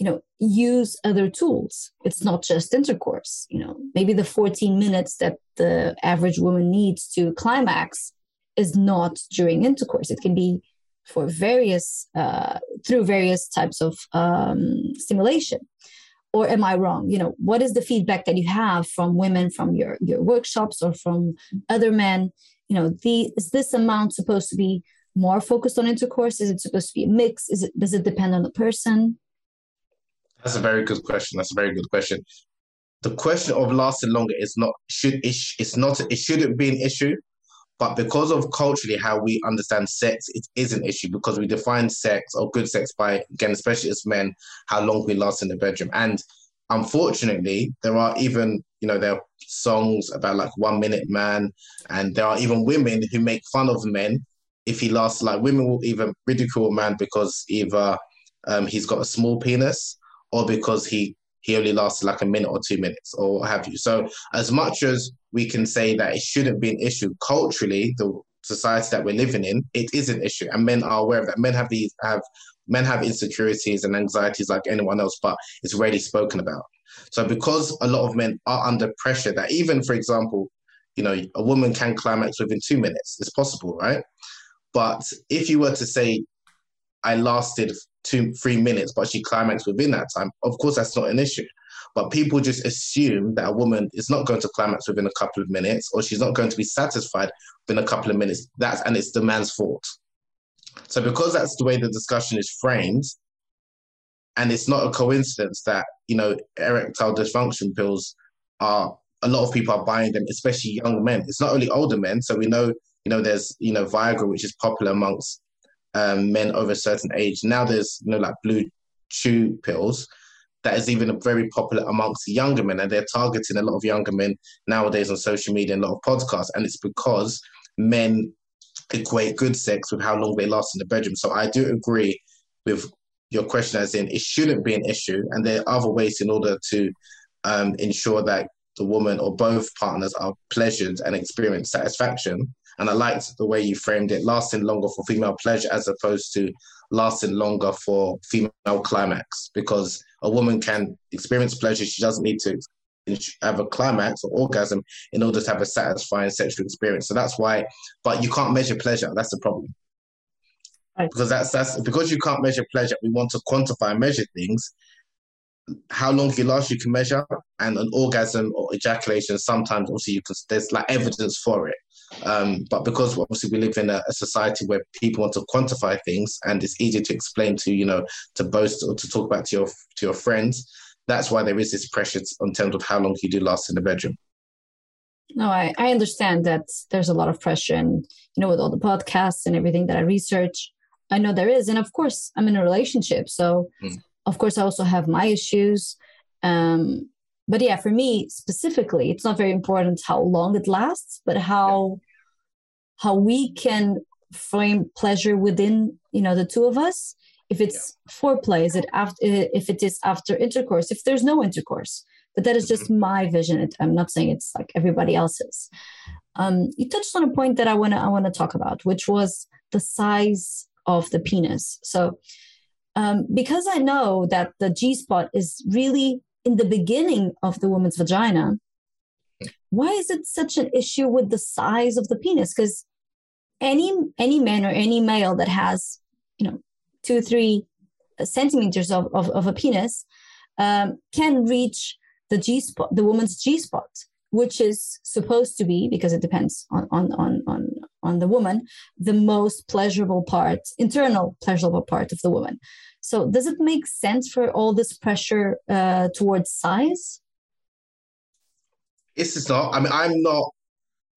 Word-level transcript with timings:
You 0.00 0.06
know 0.06 0.22
use 0.38 0.96
other 1.04 1.28
tools. 1.28 1.92
It's 2.04 2.24
not 2.24 2.42
just 2.42 2.74
intercourse 2.74 3.46
you 3.50 3.60
know. 3.60 3.76
Maybe 3.94 4.14
the 4.14 4.24
14 4.24 4.78
minutes 4.78 5.16
that 5.16 5.36
the 5.56 5.94
average 6.02 6.38
woman 6.38 6.70
needs 6.70 7.06
to 7.14 7.32
climax 7.34 8.12
is 8.56 8.74
not 8.74 9.18
during 9.30 9.64
intercourse. 9.64 10.10
It 10.10 10.20
can 10.22 10.34
be 10.34 10.62
for 11.04 11.26
various 11.26 12.08
uh, 12.14 12.58
through 12.86 13.04
various 13.04 13.46
types 13.46 13.80
of 13.82 13.98
um, 14.12 14.94
stimulation. 14.94 15.60
Or 16.32 16.48
am 16.48 16.64
i 16.64 16.76
wrong? 16.76 17.10
You 17.10 17.18
know 17.18 17.34
what 17.38 17.60
is 17.60 17.74
the 17.74 17.82
feedback 17.82 18.24
that 18.24 18.38
you 18.38 18.48
have 18.48 18.88
from 18.88 19.16
women 19.16 19.50
from 19.50 19.74
your 19.74 19.98
your 20.00 20.22
workshops 20.22 20.80
or 20.80 20.94
from 20.94 21.34
other 21.68 21.92
men? 21.92 22.32
You 22.68 22.76
know 22.76 22.88
the 22.88 23.32
is 23.36 23.50
this 23.50 23.74
amount 23.74 24.14
supposed 24.14 24.48
to 24.50 24.56
be 24.56 24.82
more 25.14 25.42
focused 25.42 25.78
on 25.78 25.86
intercourse? 25.86 26.40
Is 26.40 26.48
it 26.48 26.60
supposed 26.60 26.88
to 26.88 26.94
be 26.94 27.04
a 27.04 27.08
mix? 27.08 27.50
Is 27.50 27.64
it 27.64 27.78
does 27.78 27.92
it 27.92 28.04
depend 28.04 28.34
on 28.34 28.44
the 28.44 28.56
person 28.64 29.18
that's 30.42 30.56
a 30.56 30.60
very 30.60 30.84
good 30.84 31.02
question. 31.04 31.36
That's 31.36 31.52
a 31.52 31.54
very 31.54 31.74
good 31.74 31.88
question. 31.90 32.24
The 33.02 33.14
question 33.14 33.54
of 33.54 33.72
lasting 33.72 34.12
longer 34.12 34.34
is 34.38 34.54
not 34.56 34.72
should 34.88 35.20
it's 35.22 35.76
not 35.76 36.00
it 36.10 36.16
shouldn't 36.16 36.56
be 36.56 36.68
an 36.68 36.76
issue, 36.76 37.16
but 37.78 37.94
because 37.94 38.30
of 38.30 38.50
culturally 38.52 38.98
how 38.98 39.18
we 39.20 39.40
understand 39.46 39.88
sex, 39.88 40.26
it 40.28 40.46
is 40.54 40.72
an 40.72 40.84
issue 40.84 41.08
because 41.10 41.38
we 41.38 41.46
define 41.46 41.88
sex 41.88 42.34
or 42.34 42.50
good 42.50 42.68
sex 42.68 42.92
by 42.92 43.24
again, 43.32 43.52
especially 43.52 43.90
as 43.90 44.04
men, 44.06 44.34
how 44.66 44.82
long 44.82 45.04
we 45.06 45.14
last 45.14 45.42
in 45.42 45.48
the 45.48 45.56
bedroom. 45.56 45.90
And 45.94 46.22
unfortunately, 46.68 47.74
there 47.82 47.96
are 47.96 48.14
even 48.18 48.62
you 48.80 48.88
know 48.88 48.98
there 48.98 49.14
are 49.14 49.22
songs 49.40 50.10
about 50.12 50.36
like 50.36 50.56
one 50.56 50.80
minute 50.80 51.08
man, 51.08 51.52
and 51.88 52.14
there 52.14 52.26
are 52.26 52.38
even 52.38 52.64
women 52.64 53.02
who 53.10 53.20
make 53.20 53.42
fun 53.52 53.68
of 53.70 53.84
men 53.84 54.24
if 54.66 54.80
he 54.80 54.90
lasts. 54.90 55.22
Like 55.22 55.40
women 55.40 55.68
will 55.68 55.84
even 55.84 56.14
ridicule 56.26 56.68
a 56.68 56.72
man 56.72 56.96
because 56.98 57.44
either 57.48 57.96
um, 58.46 58.66
he's 58.66 58.86
got 58.86 59.00
a 59.00 59.04
small 59.06 59.38
penis 59.38 59.96
or 60.32 60.46
because 60.46 60.86
he 60.86 61.16
he 61.42 61.56
only 61.56 61.72
lasted 61.72 62.06
like 62.06 62.20
a 62.22 62.26
minute 62.26 62.48
or 62.48 62.60
two 62.66 62.76
minutes 62.76 63.14
or 63.14 63.40
what 63.40 63.48
have 63.48 63.66
you. 63.66 63.76
So 63.76 64.08
as 64.34 64.52
much 64.52 64.82
as 64.82 65.10
we 65.32 65.48
can 65.48 65.64
say 65.64 65.96
that 65.96 66.14
it 66.14 66.20
shouldn't 66.20 66.60
be 66.60 66.70
an 66.70 66.80
issue 66.80 67.14
culturally, 67.26 67.94
the 67.96 68.12
society 68.42 68.88
that 68.90 69.04
we're 69.04 69.14
living 69.14 69.44
in, 69.44 69.64
it 69.72 69.88
is 69.94 70.10
an 70.10 70.22
issue, 70.22 70.48
and 70.52 70.64
men 70.64 70.82
are 70.82 71.00
aware 71.00 71.20
of 71.20 71.26
that. 71.26 71.38
Men 71.38 71.54
have 71.54 71.68
these 71.68 71.94
have 72.02 72.20
men 72.68 72.84
have 72.84 73.02
insecurities 73.02 73.84
and 73.84 73.96
anxieties 73.96 74.48
like 74.48 74.62
anyone 74.68 75.00
else, 75.00 75.18
but 75.22 75.36
it's 75.62 75.74
rarely 75.74 75.98
spoken 75.98 76.40
about. 76.40 76.62
So 77.10 77.24
because 77.24 77.76
a 77.80 77.86
lot 77.86 78.08
of 78.08 78.16
men 78.16 78.38
are 78.46 78.66
under 78.66 78.92
pressure, 78.98 79.32
that 79.32 79.50
even 79.50 79.82
for 79.82 79.94
example, 79.94 80.50
you 80.96 81.04
know, 81.04 81.22
a 81.36 81.42
woman 81.42 81.72
can 81.72 81.96
climax 81.96 82.40
within 82.40 82.60
two 82.64 82.78
minutes. 82.78 83.18
It's 83.20 83.30
possible, 83.30 83.76
right? 83.76 84.02
But 84.72 85.02
if 85.28 85.48
you 85.48 85.58
were 85.58 85.74
to 85.74 85.86
say, 85.86 86.24
I 87.02 87.16
lasted 87.16 87.72
two, 88.04 88.32
three 88.32 88.60
minutes, 88.60 88.92
but 88.94 89.08
she 89.08 89.22
climaxed 89.22 89.66
within 89.66 89.90
that 89.92 90.08
time, 90.16 90.30
of 90.42 90.56
course, 90.58 90.76
that's 90.76 90.96
not 90.96 91.10
an 91.10 91.18
issue. 91.18 91.46
But 91.94 92.10
people 92.10 92.40
just 92.40 92.64
assume 92.64 93.34
that 93.34 93.48
a 93.48 93.52
woman 93.52 93.88
is 93.92 94.10
not 94.10 94.26
going 94.26 94.40
to 94.40 94.48
climax 94.54 94.88
within 94.88 95.06
a 95.06 95.18
couple 95.18 95.42
of 95.42 95.50
minutes, 95.50 95.90
or 95.92 96.02
she's 96.02 96.20
not 96.20 96.34
going 96.34 96.48
to 96.48 96.56
be 96.56 96.64
satisfied 96.64 97.30
within 97.66 97.82
a 97.82 97.86
couple 97.86 98.10
of 98.10 98.16
minutes. 98.16 98.48
That's 98.58 98.80
and 98.82 98.96
it's 98.96 99.12
the 99.12 99.22
man's 99.22 99.52
fault. 99.52 99.84
So 100.86 101.02
because 101.02 101.32
that's 101.32 101.56
the 101.56 101.64
way 101.64 101.76
the 101.76 101.88
discussion 101.88 102.38
is 102.38 102.56
framed, 102.60 103.04
and 104.36 104.52
it's 104.52 104.68
not 104.68 104.86
a 104.86 104.90
coincidence 104.90 105.62
that 105.66 105.84
you 106.06 106.16
know 106.16 106.36
erectile 106.58 107.14
dysfunction 107.14 107.74
pills 107.74 108.14
are 108.60 108.96
a 109.22 109.28
lot 109.28 109.46
of 109.46 109.52
people 109.52 109.74
are 109.74 109.84
buying 109.84 110.12
them, 110.12 110.24
especially 110.30 110.80
young 110.84 111.04
men. 111.04 111.20
It's 111.26 111.40
not 111.40 111.52
only 111.52 111.68
older 111.68 111.98
men. 111.98 112.22
So 112.22 112.36
we 112.36 112.46
know 112.46 112.72
you 113.04 113.10
know 113.10 113.20
there's 113.20 113.56
you 113.58 113.72
know 113.72 113.84
Viagra, 113.84 114.28
which 114.28 114.44
is 114.44 114.54
popular 114.60 114.92
amongst 114.92 115.40
um, 115.94 116.32
men 116.32 116.52
over 116.52 116.72
a 116.72 116.76
certain 116.76 117.10
age. 117.14 117.40
Now 117.42 117.64
there's 117.64 118.00
you 118.04 118.12
know 118.12 118.18
like 118.18 118.34
blue 118.42 118.64
chew 119.08 119.58
pills 119.62 120.06
that 120.62 120.76
is 120.76 120.90
even 120.90 121.18
very 121.22 121.48
popular 121.48 121.88
amongst 121.88 122.28
younger 122.28 122.62
men, 122.62 122.80
and 122.80 122.90
they're 122.90 123.06
targeting 123.12 123.56
a 123.56 123.62
lot 123.62 123.76
of 123.76 123.84
younger 123.84 124.12
men 124.12 124.36
nowadays 124.66 125.10
on 125.10 125.16
social 125.16 125.54
media 125.54 125.74
and 125.74 125.84
a 125.84 125.88
lot 125.88 125.96
of 125.96 126.02
podcasts, 126.02 126.50
and 126.54 126.64
it's 126.64 126.78
because 126.78 127.40
men 127.78 128.32
equate 128.92 129.36
good 129.36 129.56
sex 129.56 129.92
with 129.92 130.02
how 130.02 130.16
long 130.16 130.34
they 130.36 130.46
last 130.46 130.74
in 130.74 130.78
the 130.80 130.84
bedroom. 130.84 131.16
So 131.16 131.30
I 131.30 131.48
do 131.48 131.72
agree 131.72 132.20
with 132.66 132.90
your 133.30 133.44
question, 133.44 133.80
as 133.80 133.94
in 133.94 134.08
it 134.08 134.20
shouldn't 134.20 134.64
be 134.64 134.74
an 134.74 134.84
issue, 134.84 135.22
and 135.30 135.44
there 135.44 135.60
are 135.60 135.76
other 135.76 135.90
ways 135.90 136.20
in 136.20 136.30
order 136.30 136.58
to 136.70 136.90
um, 137.44 137.74
ensure 137.78 138.22
that 138.24 138.48
the 138.76 138.84
woman 138.84 139.18
or 139.18 139.34
both 139.34 139.74
partners 139.76 140.14
are 140.14 140.34
pleasured 140.52 141.00
and 141.04 141.14
experience 141.14 141.70
satisfaction. 141.70 142.54
And 142.80 142.88
I 142.88 142.94
liked 142.94 143.36
the 143.36 143.46
way 143.46 143.60
you 143.60 143.76
framed 143.76 144.10
it, 144.10 144.24
lasting 144.24 144.62
longer 144.62 144.88
for 144.88 145.04
female 145.04 145.36
pleasure 145.40 145.68
as 145.70 145.86
opposed 145.86 146.32
to 146.32 146.50
lasting 146.90 147.32
longer 147.32 147.72
for 147.72 148.18
female 148.30 148.80
climax. 148.82 149.50
Because 149.54 150.02
a 150.22 150.30
woman 150.30 150.60
can 150.60 150.98
experience 151.12 151.54
pleasure, 151.54 151.84
she 151.84 152.02
doesn't 152.02 152.24
need 152.24 152.40
to 152.40 152.58
have 153.42 153.60
a 153.60 153.66
climax 153.66 154.24
or 154.24 154.30
orgasm 154.30 154.82
in 155.12 155.22
order 155.22 155.42
to 155.42 155.50
have 155.50 155.60
a 155.60 155.66
satisfying 155.66 156.30
sexual 156.30 156.64
experience. 156.64 157.06
So 157.06 157.14
that's 157.14 157.38
why, 157.38 157.66
but 158.02 158.22
you 158.22 158.30
can't 158.30 158.54
measure 158.54 158.76
pleasure. 158.76 159.12
That's 159.14 159.30
the 159.30 159.40
problem. 159.40 159.74
Right. 160.98 161.10
Because 161.10 161.28
that's 161.28 161.50
that's 161.50 161.80
because 161.82 162.10
you 162.10 162.18
can't 162.18 162.42
measure 162.42 162.66
pleasure. 162.72 162.96
We 163.02 163.10
want 163.10 163.30
to 163.30 163.40
quantify 163.46 163.92
and 163.92 164.00
measure 164.00 164.24
things 164.34 164.72
how 165.90 166.10
long 166.10 166.34
you 166.36 166.44
last 166.44 166.70
you 166.70 166.78
can 166.78 166.92
measure 166.92 167.24
and 167.58 167.76
an 167.78 167.88
orgasm 167.92 168.52
or 168.56 168.74
ejaculation 168.74 169.38
sometimes 169.38 169.88
obviously 169.88 170.14
you 170.14 170.22
can 170.22 170.34
there's 170.48 170.72
like 170.72 170.84
evidence 170.88 171.38
for 171.38 171.68
it 171.68 171.76
um, 172.24 172.64
but 172.70 172.84
because 172.84 173.18
obviously 173.18 173.50
we 173.50 173.64
live 173.64 173.76
in 173.78 173.90
a, 173.90 174.02
a, 174.08 174.12
society 174.12 174.66
where 174.66 174.82
people 175.00 175.22
want 175.22 175.32
to 175.32 175.46
quantify 175.54 175.98
things 176.04 176.38
and 176.44 176.62
it's 176.64 176.80
easy 176.80 177.00
to 177.00 177.14
explain 177.14 177.56
to 177.56 177.72
you 177.72 177.84
know 177.84 178.04
to 178.34 178.44
boast 178.44 178.84
or 178.86 178.94
to 178.94 179.08
talk 179.08 179.26
about 179.26 179.44
to 179.44 179.56
your 179.56 179.66
to 179.66 180.06
your 180.06 180.14
friends 180.14 180.70
that's 181.06 181.30
why 181.30 181.42
there 181.42 181.58
is 181.58 181.72
this 181.72 181.88
pressure 181.88 182.20
in 182.40 182.52
terms 182.52 182.74
of 182.74 182.82
how 182.82 182.98
long 182.98 183.16
you 183.22 183.28
do 183.28 183.40
last 183.40 183.68
in 183.68 183.74
the 183.74 183.80
bedroom. 183.80 184.16
No 185.34 185.46
I, 185.46 185.72
I 185.78 185.90
understand 185.90 186.44
that 186.46 186.66
there's 186.90 187.08
a 187.08 187.14
lot 187.14 187.28
of 187.28 187.40
pressure 187.40 187.74
and 187.74 188.04
you 188.36 188.40
know 188.40 188.48
with 188.48 188.60
all 188.60 188.70
the 188.70 188.78
podcasts 188.78 189.46
and 189.46 189.54
everything 189.54 189.86
that 189.86 189.96
i 189.96 190.00
research 190.00 190.72
i 191.10 191.18
know 191.18 191.32
there 191.32 191.48
is. 191.48 191.68
And 191.68 191.78
of 191.78 191.92
course 191.92 192.32
i'm 192.36 192.48
in 192.48 192.56
a 192.56 192.62
relationship 192.62 193.28
so 193.28 193.68
mm 193.82 194.02
of 194.26 194.38
course, 194.38 194.58
I 194.58 194.62
also 194.62 194.84
have 194.84 195.08
my 195.08 195.26
issues. 195.26 195.96
Um, 196.42 197.10
but 197.50 197.60
yeah, 197.60 197.76
for 197.76 197.90
me 197.90 198.28
specifically, 198.28 199.10
it's 199.10 199.24
not 199.24 199.36
very 199.36 199.50
important 199.50 200.00
how 200.06 200.20
long 200.20 200.54
it 200.54 200.68
lasts, 200.68 201.20
but 201.26 201.36
how 201.36 201.98
yeah. 201.98 202.06
how 202.98 203.14
we 203.14 203.52
can 203.52 203.96
frame 204.32 204.88
pleasure 204.96 205.36
within 205.36 205.98
you 206.12 206.22
know 206.22 206.36
the 206.36 206.46
two 206.46 206.64
of 206.64 206.78
us. 206.78 207.16
If 207.48 207.60
it's 207.60 207.80
yeah. 207.80 208.12
foreplay, 208.12 208.64
is 208.64 208.76
it 208.76 208.86
after? 208.92 209.16
If 209.20 209.68
it 209.68 209.82
is 209.82 209.98
after 210.04 210.36
intercourse, 210.36 210.92
if 210.92 211.02
there's 211.02 211.24
no 211.24 211.42
intercourse, 211.42 212.04
but 212.36 212.44
that 212.44 212.54
is 212.54 212.68
just 212.68 212.84
mm-hmm. 212.84 213.00
my 213.00 213.28
vision. 213.28 213.68
I'm 213.80 213.96
not 213.96 214.12
saying 214.12 214.30
it's 214.30 214.52
like 214.56 214.70
everybody 214.76 215.16
else's. 215.16 215.68
Um, 216.36 216.70
you 216.76 216.88
touched 216.88 217.16
on 217.16 217.24
a 217.24 217.32
point 217.32 217.56
that 217.56 217.66
I 217.66 217.74
wanna 217.74 217.96
I 217.96 218.06
wanna 218.06 218.30
talk 218.30 218.54
about, 218.54 218.84
which 218.84 219.08
was 219.08 219.48
the 219.72 219.80
size 219.80 220.68
of 220.86 221.10
the 221.10 221.18
penis. 221.18 221.80
So 221.82 222.20
um, 222.94 223.26
because 223.32 223.66
I 223.68 223.78
know 223.78 224.26
that 224.30 224.52
the 224.60 224.70
G 224.70 224.94
spot 224.94 225.30
is 225.34 225.64
really 225.68 226.22
in 226.44 226.56
the 226.56 226.64
beginning 226.64 227.32
of 227.42 227.60
the 227.60 227.68
woman's 227.68 227.96
vagina, 227.96 228.58
why 229.70 229.88
is 229.88 230.10
it 230.10 230.26
such 230.26 230.56
an 230.56 230.70
issue 230.74 231.08
with 231.08 231.30
the 231.30 231.38
size 231.38 231.96
of 231.96 232.08
the 232.08 232.16
penis? 232.16 232.54
Because 232.54 232.84
any 233.60 233.92
any 234.18 234.40
man 234.40 234.64
or 234.64 234.70
any 234.70 235.00
male 235.00 235.36
that 235.36 235.48
has 235.48 236.00
you 236.38 236.50
know 236.50 236.60
two 237.02 237.20
three 237.20 237.64
centimeters 238.24 238.90
of, 238.90 239.08
of, 239.14 239.30
of 239.30 239.46
a 239.46 239.52
penis 239.52 240.04
um, 240.58 240.98
can 241.14 241.44
reach 241.44 241.96
the 242.28 242.38
G 242.38 242.60
spot, 242.60 242.94
the 242.94 243.04
woman's 243.04 243.40
G 243.42 243.58
spot. 243.58 243.90
which 244.30 244.60
is 244.60 244.98
supposed 245.02 245.56
to 245.58 245.64
be 245.64 245.88
because 245.88 246.12
it 246.12 246.22
depends 246.22 246.66
on 246.70 246.88
on 246.90 247.12
on 247.12 247.42
on, 247.46 247.68
on 248.02 248.18
the 248.18 248.28
woman 248.28 248.66
the 248.98 249.12
most 249.12 249.68
pleasurable 249.68 250.22
part 250.22 250.60
internal 250.78 251.36
pleasurable 251.42 251.82
part 251.82 252.12
of 252.12 252.20
the 252.22 252.30
woman 252.30 252.58
so 253.10 253.28
does 253.28 253.46
it 253.46 253.58
make 253.58 253.86
sense 253.86 254.30
for 254.30 254.50
all 254.52 254.72
this 254.72 254.92
pressure 254.92 255.58
uh, 255.68 256.08
towards 256.14 256.50
size 256.50 257.20
it's 259.16 259.34
just 259.34 259.48
not 259.48 259.74
i 259.74 259.80
mean 259.80 259.92
i'm 259.92 260.22
not 260.22 260.46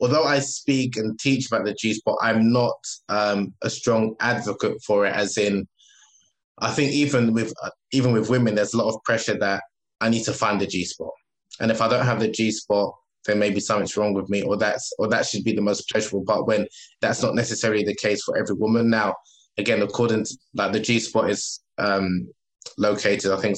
although 0.01 0.23
i 0.23 0.39
speak 0.39 0.97
and 0.97 1.19
teach 1.19 1.47
about 1.47 1.65
the 1.65 1.73
g 1.75 1.93
spot 1.93 2.17
i'm 2.21 2.51
not 2.51 2.79
um, 3.10 3.53
a 3.62 3.69
strong 3.69 4.15
advocate 4.19 4.82
for 4.88 5.06
it 5.06 5.13
as 5.13 5.38
in 5.38 5.67
i 6.60 6.71
think 6.71 6.91
even 6.91 7.34
with 7.34 7.53
uh, 7.63 7.69
even 7.91 8.12
with 8.12 8.29
women 8.29 8.56
there's 8.56 8.73
a 8.73 8.77
lot 8.77 8.91
of 8.93 9.03
pressure 9.03 9.38
that 9.38 9.62
i 10.01 10.10
need 10.10 10.23
to 10.23 10.34
find 10.34 10.60
the 10.60 10.67
g 10.67 10.84
spot 10.84 11.13
and 11.60 11.69
if 11.69 11.79
i 11.79 11.88
don't 11.88 12.06
have 12.06 12.19
the 12.19 12.27
g 12.27 12.51
spot 12.51 12.91
then 13.25 13.39
maybe 13.39 13.60
something's 13.60 13.95
wrong 13.95 14.13
with 14.13 14.29
me, 14.29 14.41
or 14.41 14.58
that's 14.58 14.91
or 14.99 15.08
that 15.08 15.25
should 15.25 15.43
be 15.43 15.53
the 15.53 15.62
most 15.62 15.89
pleasurable 15.89 16.25
part. 16.25 16.45
When 16.45 16.67
that's 17.01 17.23
not 17.23 17.36
necessarily 17.36 17.84
the 17.84 17.95
case 17.95 18.23
for 18.23 18.38
every 18.38 18.56
woman. 18.56 18.89
Now, 18.89 19.15
again, 19.58 19.82
according 19.82 20.25
to 20.25 20.38
like 20.56 20.73
the 20.73 20.79
G 20.79 20.99
spot 20.99 21.29
is 21.29 21.62
um, 21.77 22.29
located, 22.77 23.31
I 23.31 23.38
think, 23.38 23.57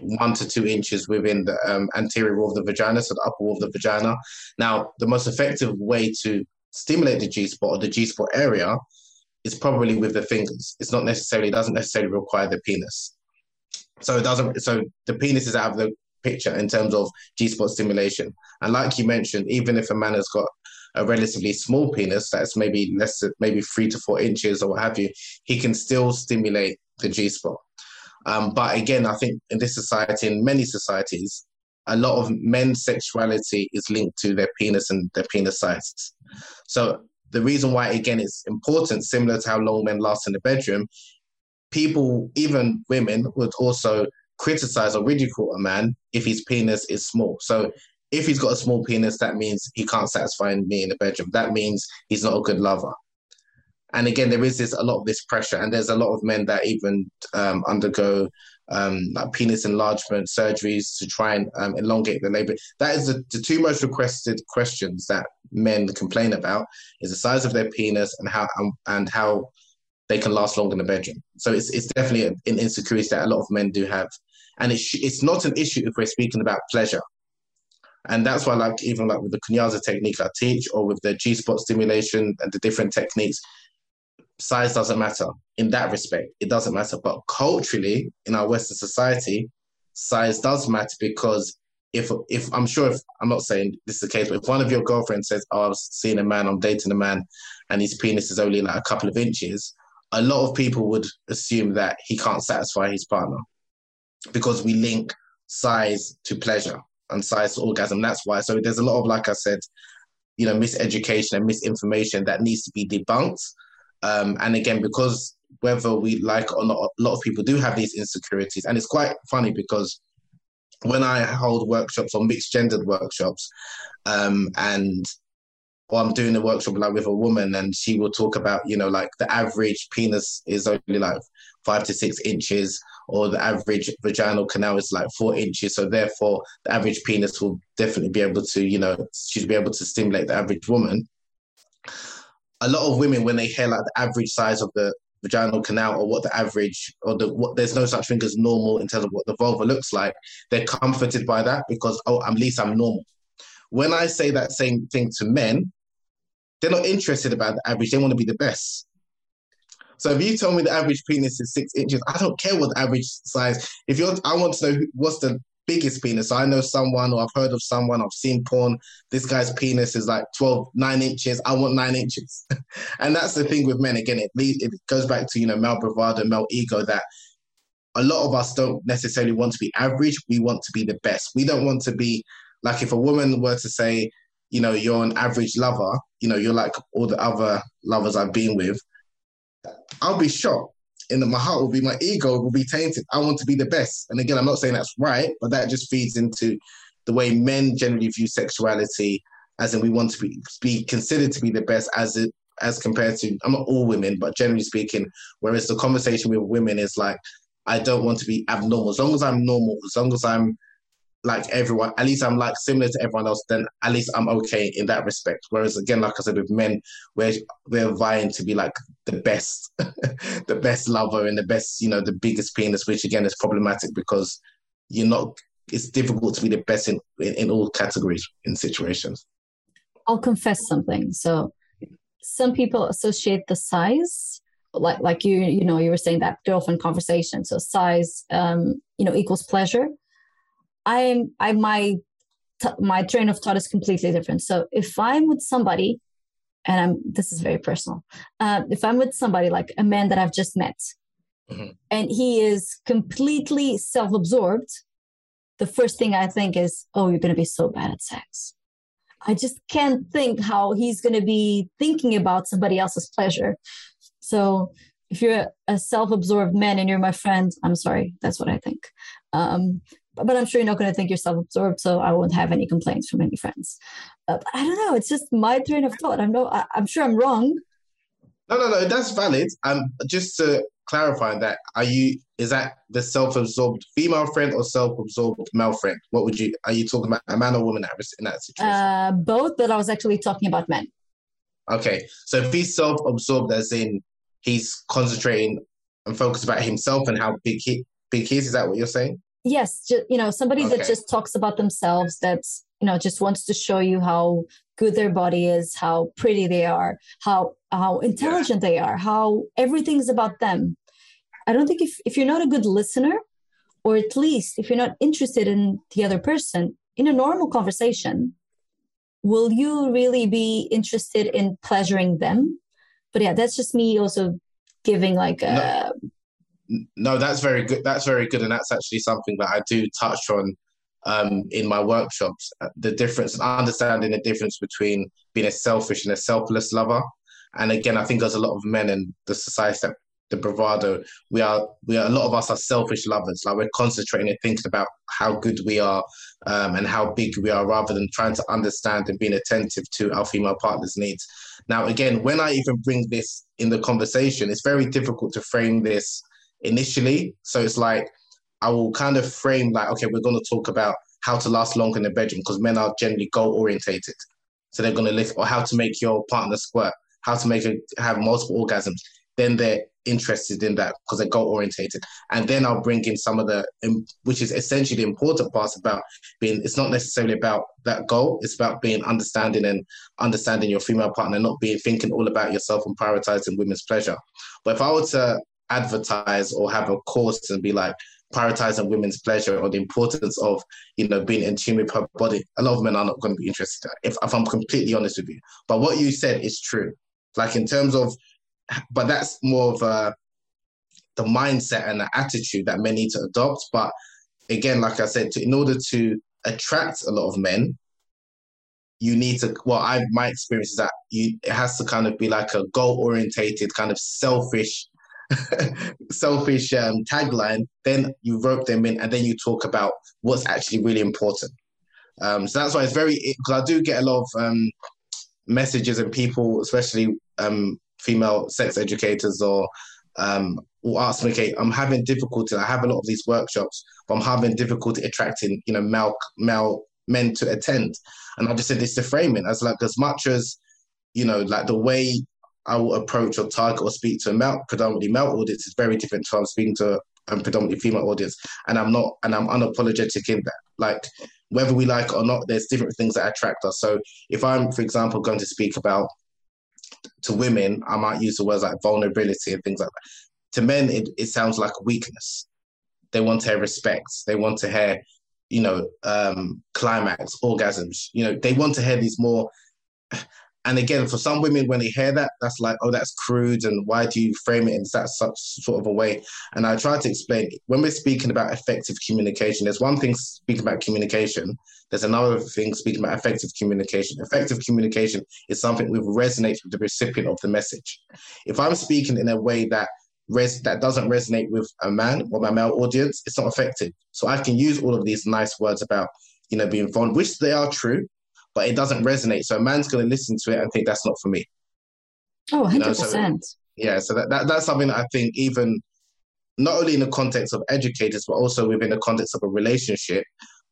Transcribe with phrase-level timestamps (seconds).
[0.00, 3.44] one to two inches within the um, anterior wall of the vagina, so the upper
[3.44, 4.16] wall of the vagina.
[4.58, 8.76] Now, the most effective way to stimulate the G spot or the G spot area
[9.44, 10.76] is probably with the fingers.
[10.80, 13.16] It's not necessarily doesn't necessarily require the penis.
[14.00, 14.60] So it doesn't.
[14.62, 18.34] So the penis is out of the picture in terms of G spot stimulation.
[18.60, 20.48] And like you mentioned, even if a man has got
[20.94, 24.98] a relatively small penis that's maybe less maybe three to four inches or what have
[24.98, 25.10] you,
[25.44, 27.56] he can still stimulate the G spot.
[28.26, 31.44] Um, but again, I think in this society, in many societies,
[31.86, 35.92] a lot of men's sexuality is linked to their penis and their penis size.
[36.68, 37.00] So
[37.30, 40.86] the reason why, again, it's important, similar to how long men last in the bedroom,
[41.72, 44.06] people, even women, would also
[44.38, 47.38] criticize or ridicule a man if his penis is small.
[47.40, 47.72] So
[48.10, 51.30] if he's got a small penis, that means he can't satisfy me in the bedroom.
[51.32, 52.92] That means he's not a good lover.
[53.94, 56.22] And again, there is this a lot of this pressure, and there's a lot of
[56.22, 58.28] men that even um, undergo
[58.70, 62.54] um, like penis enlargement surgeries to try and um, elongate the labor.
[62.78, 66.66] That is the, the two most requested questions that men complain about:
[67.00, 69.48] is the size of their penis and how um, and how
[70.08, 71.22] they can last long in the bedroom.
[71.36, 74.08] So it's it's definitely an insecurity that a lot of men do have,
[74.58, 77.02] and it's it's not an issue if we're speaking about pleasure.
[78.08, 81.14] And that's why, like even like with the Kunyaza technique I teach, or with the
[81.14, 83.38] G spot stimulation and the different techniques,
[84.42, 85.26] size doesn't matter
[85.56, 86.28] in that respect.
[86.40, 86.98] It doesn't matter.
[87.02, 89.50] But culturally, in our Western society,
[89.92, 91.58] size does matter because
[91.92, 94.60] if if I'm sure if I'm not saying this is the case, but if one
[94.60, 97.24] of your girlfriends says, "Oh, I was seeing a man, I'm dating a man,
[97.70, 99.74] and his penis is only like a couple of inches,"
[100.12, 103.38] a lot of people would assume that he can't satisfy his partner
[104.32, 105.12] because we link
[105.46, 108.00] size to pleasure and size to orgasm.
[108.00, 108.40] That's why.
[108.40, 109.58] So there's a lot of, like I said,
[110.38, 113.42] you know, miseducation and misinformation that needs to be debunked.
[114.02, 117.76] Um, and again, because whether we like or not, a lot of people do have
[117.76, 118.64] these insecurities.
[118.64, 120.00] And it's quite funny because
[120.84, 123.48] when I hold workshops or mixed gendered workshops,
[124.06, 125.06] um, and
[125.88, 128.76] or I'm doing a workshop like with a woman and she will talk about, you
[128.76, 131.18] know, like the average penis is only like
[131.64, 135.74] five to six inches, or the average vaginal canal is like four inches.
[135.74, 139.70] So therefore the average penis will definitely be able to, you know, she'd be able
[139.70, 141.06] to stimulate the average woman.
[142.62, 146.00] A lot of women, when they hear like the average size of the vaginal canal
[146.00, 149.04] or what the average or the what there's no such thing as normal in terms
[149.04, 150.14] of what the vulva looks like,
[150.50, 153.04] they're comforted by that because oh at least I'm normal.
[153.70, 155.72] When I say that same thing to men,
[156.60, 157.90] they're not interested about the average.
[157.90, 158.86] They want to be the best.
[159.98, 162.74] So if you tell me the average penis is six inches, I don't care what
[162.74, 163.70] the average size.
[163.86, 166.32] If you're, I want to know what's the biggest penis.
[166.32, 168.78] I know someone, or I've heard of someone, I've seen porn.
[169.10, 171.40] This guy's penis is like 12, nine inches.
[171.46, 172.46] I want nine inches.
[173.00, 173.96] and that's the thing with men.
[173.96, 177.04] Again, it it goes back to you know male bravado, male ego that
[177.94, 180.16] a lot of us don't necessarily want to be average.
[180.28, 181.30] We want to be the best.
[181.34, 182.24] We don't want to be
[182.62, 184.10] like if a woman were to say,
[184.50, 188.32] you know, you're an average lover, you know, you're like all the other lovers I've
[188.32, 188.80] been with,
[190.00, 190.71] I'll be shocked.
[191.10, 193.04] And my heart will be, my ego will be tainted.
[193.12, 194.06] I want to be the best.
[194.10, 196.58] And again, I'm not saying that's right, but that just feeds into
[197.06, 199.22] the way men generally view sexuality,
[199.58, 202.78] as in we want to be, be considered to be the best as it as
[202.78, 205.06] compared to I'm not all women, but generally speaking,
[205.40, 207.16] whereas the conversation with women is like,
[207.66, 208.90] I don't want to be abnormal.
[208.90, 210.56] As long as I'm normal, as long as I'm
[211.24, 214.72] like everyone, at least I'm like similar to everyone else, then at least I'm okay
[214.74, 215.46] in that respect.
[215.50, 216.80] Whereas again, like I said, with men,
[217.14, 217.34] we're
[217.68, 218.72] we're vying to be like
[219.06, 223.24] the best, the best lover and the best, you know, the biggest penis, which again
[223.24, 224.40] is problematic because
[224.88, 225.36] you're not.
[225.70, 229.24] It's difficult to be the best in in, in all categories in situations.
[230.08, 231.12] I'll confess something.
[231.12, 231.52] So,
[232.20, 234.40] some people associate the size
[234.74, 239.04] like like you you know you were saying that girlfriend conversation so size um you
[239.04, 239.86] know equals pleasure
[240.86, 241.96] I'm I my
[242.78, 244.42] my train of thought is completely different.
[244.42, 246.00] So if I'm with somebody,
[246.64, 248.04] and I'm this is very personal.
[248.40, 250.80] Uh, if I'm with somebody like a man that I've just met,
[251.50, 251.72] mm-hmm.
[251.90, 254.70] and he is completely self-absorbed,
[255.58, 258.54] the first thing I think is, "Oh, you're going to be so bad at sex."
[259.24, 263.56] I just can't think how he's going to be thinking about somebody else's pleasure.
[264.18, 264.72] So
[265.10, 268.88] if you're a self-absorbed man and you're my friend, I'm sorry, that's what I think.
[269.32, 269.82] Um,
[270.14, 272.66] but, I'm sure you're not going to think you're self-absorbed, so I won't have any
[272.66, 273.78] complaints from any friends.
[274.28, 274.94] Uh, I don't know.
[274.94, 276.20] It's just my train of thought.
[276.20, 276.48] I'm no.
[276.48, 277.58] I, I'm sure I'm wrong.
[278.48, 278.84] No, no, no.
[278.86, 279.48] That's valid.
[279.64, 282.18] Um, just to clarify that, are you?
[282.38, 285.98] Is that the self-absorbed female friend or self-absorbed male friend?
[286.10, 286.52] What would you?
[286.66, 287.84] Are you talking about a man or woman
[288.18, 288.72] in that situation?
[288.72, 290.86] Uh, both, but I was actually talking about men.
[291.70, 294.02] Okay, so if he's self-absorbed, as in
[294.40, 295.60] he's concentrating
[296.06, 298.86] and focused about himself and how big he big he is, is that what you're
[298.86, 299.22] saying?
[299.44, 300.76] Yes, just, you know, somebody okay.
[300.76, 302.18] that just talks about themselves.
[302.20, 304.44] That's you know just wants to show you how
[304.76, 308.68] good their body is, how pretty they are, how how intelligent yeah.
[308.68, 310.76] they are, how everything's about them.
[311.46, 313.18] I don't think if if you're not a good listener,
[313.84, 318.34] or at least if you're not interested in the other person in a normal conversation,
[319.22, 322.60] will you really be interested in pleasuring them?
[323.12, 324.38] But yeah, that's just me also
[324.84, 325.52] giving like a.
[325.52, 325.92] No, uh,
[326.96, 327.82] no that's very good.
[327.84, 330.56] That's very good, and that's actually something that I do touch on
[331.06, 332.50] um, in my workshops.
[332.60, 337.02] Uh, the difference, understanding the difference between being a selfish and a selfless lover.
[337.58, 339.96] And again, I think there's a lot of men in the society that
[340.32, 341.04] the bravado.
[341.30, 342.06] We are, we are.
[342.06, 343.42] A lot of us are selfish lovers.
[343.46, 346.02] Like we're concentrating and thinking about how good we are
[346.46, 350.12] um, and how big we are, rather than trying to understand and being attentive to
[350.12, 351.24] our female partner's needs.
[351.68, 355.82] Now, again, when I even bring this in the conversation, it's very difficult to frame
[355.82, 356.20] this
[356.62, 357.34] initially.
[357.42, 358.08] So it's like
[358.60, 361.76] I will kind of frame like, okay, we're going to talk about how to last
[361.76, 364.14] longer in the bedroom because men are generally goal orientated.
[364.70, 367.64] So they're going to lift or how to make your partner squirt, how to make
[367.64, 369.00] it have multiple orgasms.
[369.36, 372.02] Then they're interested in that because they're goal orientated.
[372.30, 373.64] And then I'll bring in some of the,
[374.24, 376.02] which is essentially the important parts about
[376.40, 378.38] being, it's not necessarily about that goal.
[378.42, 379.84] It's about being understanding and
[380.18, 384.16] understanding your female partner, not being thinking all about yourself and prioritizing women's pleasure.
[384.64, 385.40] But if I were to
[385.76, 387.94] advertise or have a course and be like,
[388.32, 390.62] prioritizing women's pleasure or the importance of
[390.96, 392.42] you know being in tune with her body.
[392.58, 395.18] A lot of men are not going to be interested if, if i'm completely honest
[395.18, 395.38] with you.
[395.68, 396.92] But what you said is true.
[397.36, 398.14] Like in terms of
[398.90, 400.14] but that's more of a
[401.16, 403.66] the mindset and the attitude that men need to adopt.
[403.70, 403.92] But
[404.50, 407.76] again like i said to, in order to attract a lot of men
[408.98, 412.18] you need to well i my experience is that you it has to kind of
[412.18, 414.86] be like a goal orientated kind of selfish
[416.10, 419.92] selfish um, tagline, then you rope them in, and then you talk about
[420.22, 421.52] what's actually really important.
[422.20, 424.70] Um, so that's why it's very because I do get a lot of um,
[425.46, 429.68] messages and people, especially um, female sex educators, or
[430.16, 432.56] um, will ask me, "Okay, I'm having difficulty.
[432.56, 436.14] I have a lot of these workshops, but I'm having difficulty attracting, you know, male
[436.36, 437.94] male men to attend."
[438.38, 440.58] And I just said, "It's the framing." As like as much as
[441.14, 442.22] you know, like the way
[442.66, 445.96] I will approach or target or speak to a male, predominantly male audience is very
[445.96, 448.36] different to I'm speaking to a predominantly female audience.
[448.68, 450.54] And I'm not, and I'm unapologetic in that.
[450.78, 451.04] Like,
[451.50, 453.78] whether we like it or not, there's different things that attract us.
[453.78, 456.08] So if I'm, for example, going to speak about
[457.22, 460.10] to women, I might use the words like vulnerability and things like that.
[460.52, 462.48] To men, it, it sounds like weakness.
[463.12, 464.06] They want to hear respect.
[464.26, 465.02] They want to hear,
[465.50, 468.08] you know, um, climax, orgasms.
[468.12, 469.50] You know, they want to hear these more
[470.64, 473.84] and again, for some women, when they hear that, that's like, oh, that's crude, and
[473.86, 476.22] why do you frame it in that such sort of a way?
[476.54, 479.64] And I try to explain when we're speaking about effective communication.
[479.64, 481.58] There's one thing speaking about communication.
[481.90, 484.16] There's another thing speaking about effective communication.
[484.20, 488.00] Effective communication is something that resonates with the recipient of the message.
[488.46, 489.88] If I'm speaking in a way that
[490.28, 493.92] res- that doesn't resonate with a man or my male audience, it's not effective.
[494.12, 496.08] So I can use all of these nice words about
[496.50, 498.06] you know being fond, which they are true
[498.54, 499.44] but it doesn't resonate.
[499.44, 501.44] So a man's going to listen to it and think that's not for me.
[502.52, 502.72] Oh, 100%.
[502.72, 502.92] You know?
[502.92, 503.38] so,
[503.76, 505.80] yeah, so that, that, that's something that I think even
[506.58, 510.24] not only in the context of educators, but also within the context of a relationship,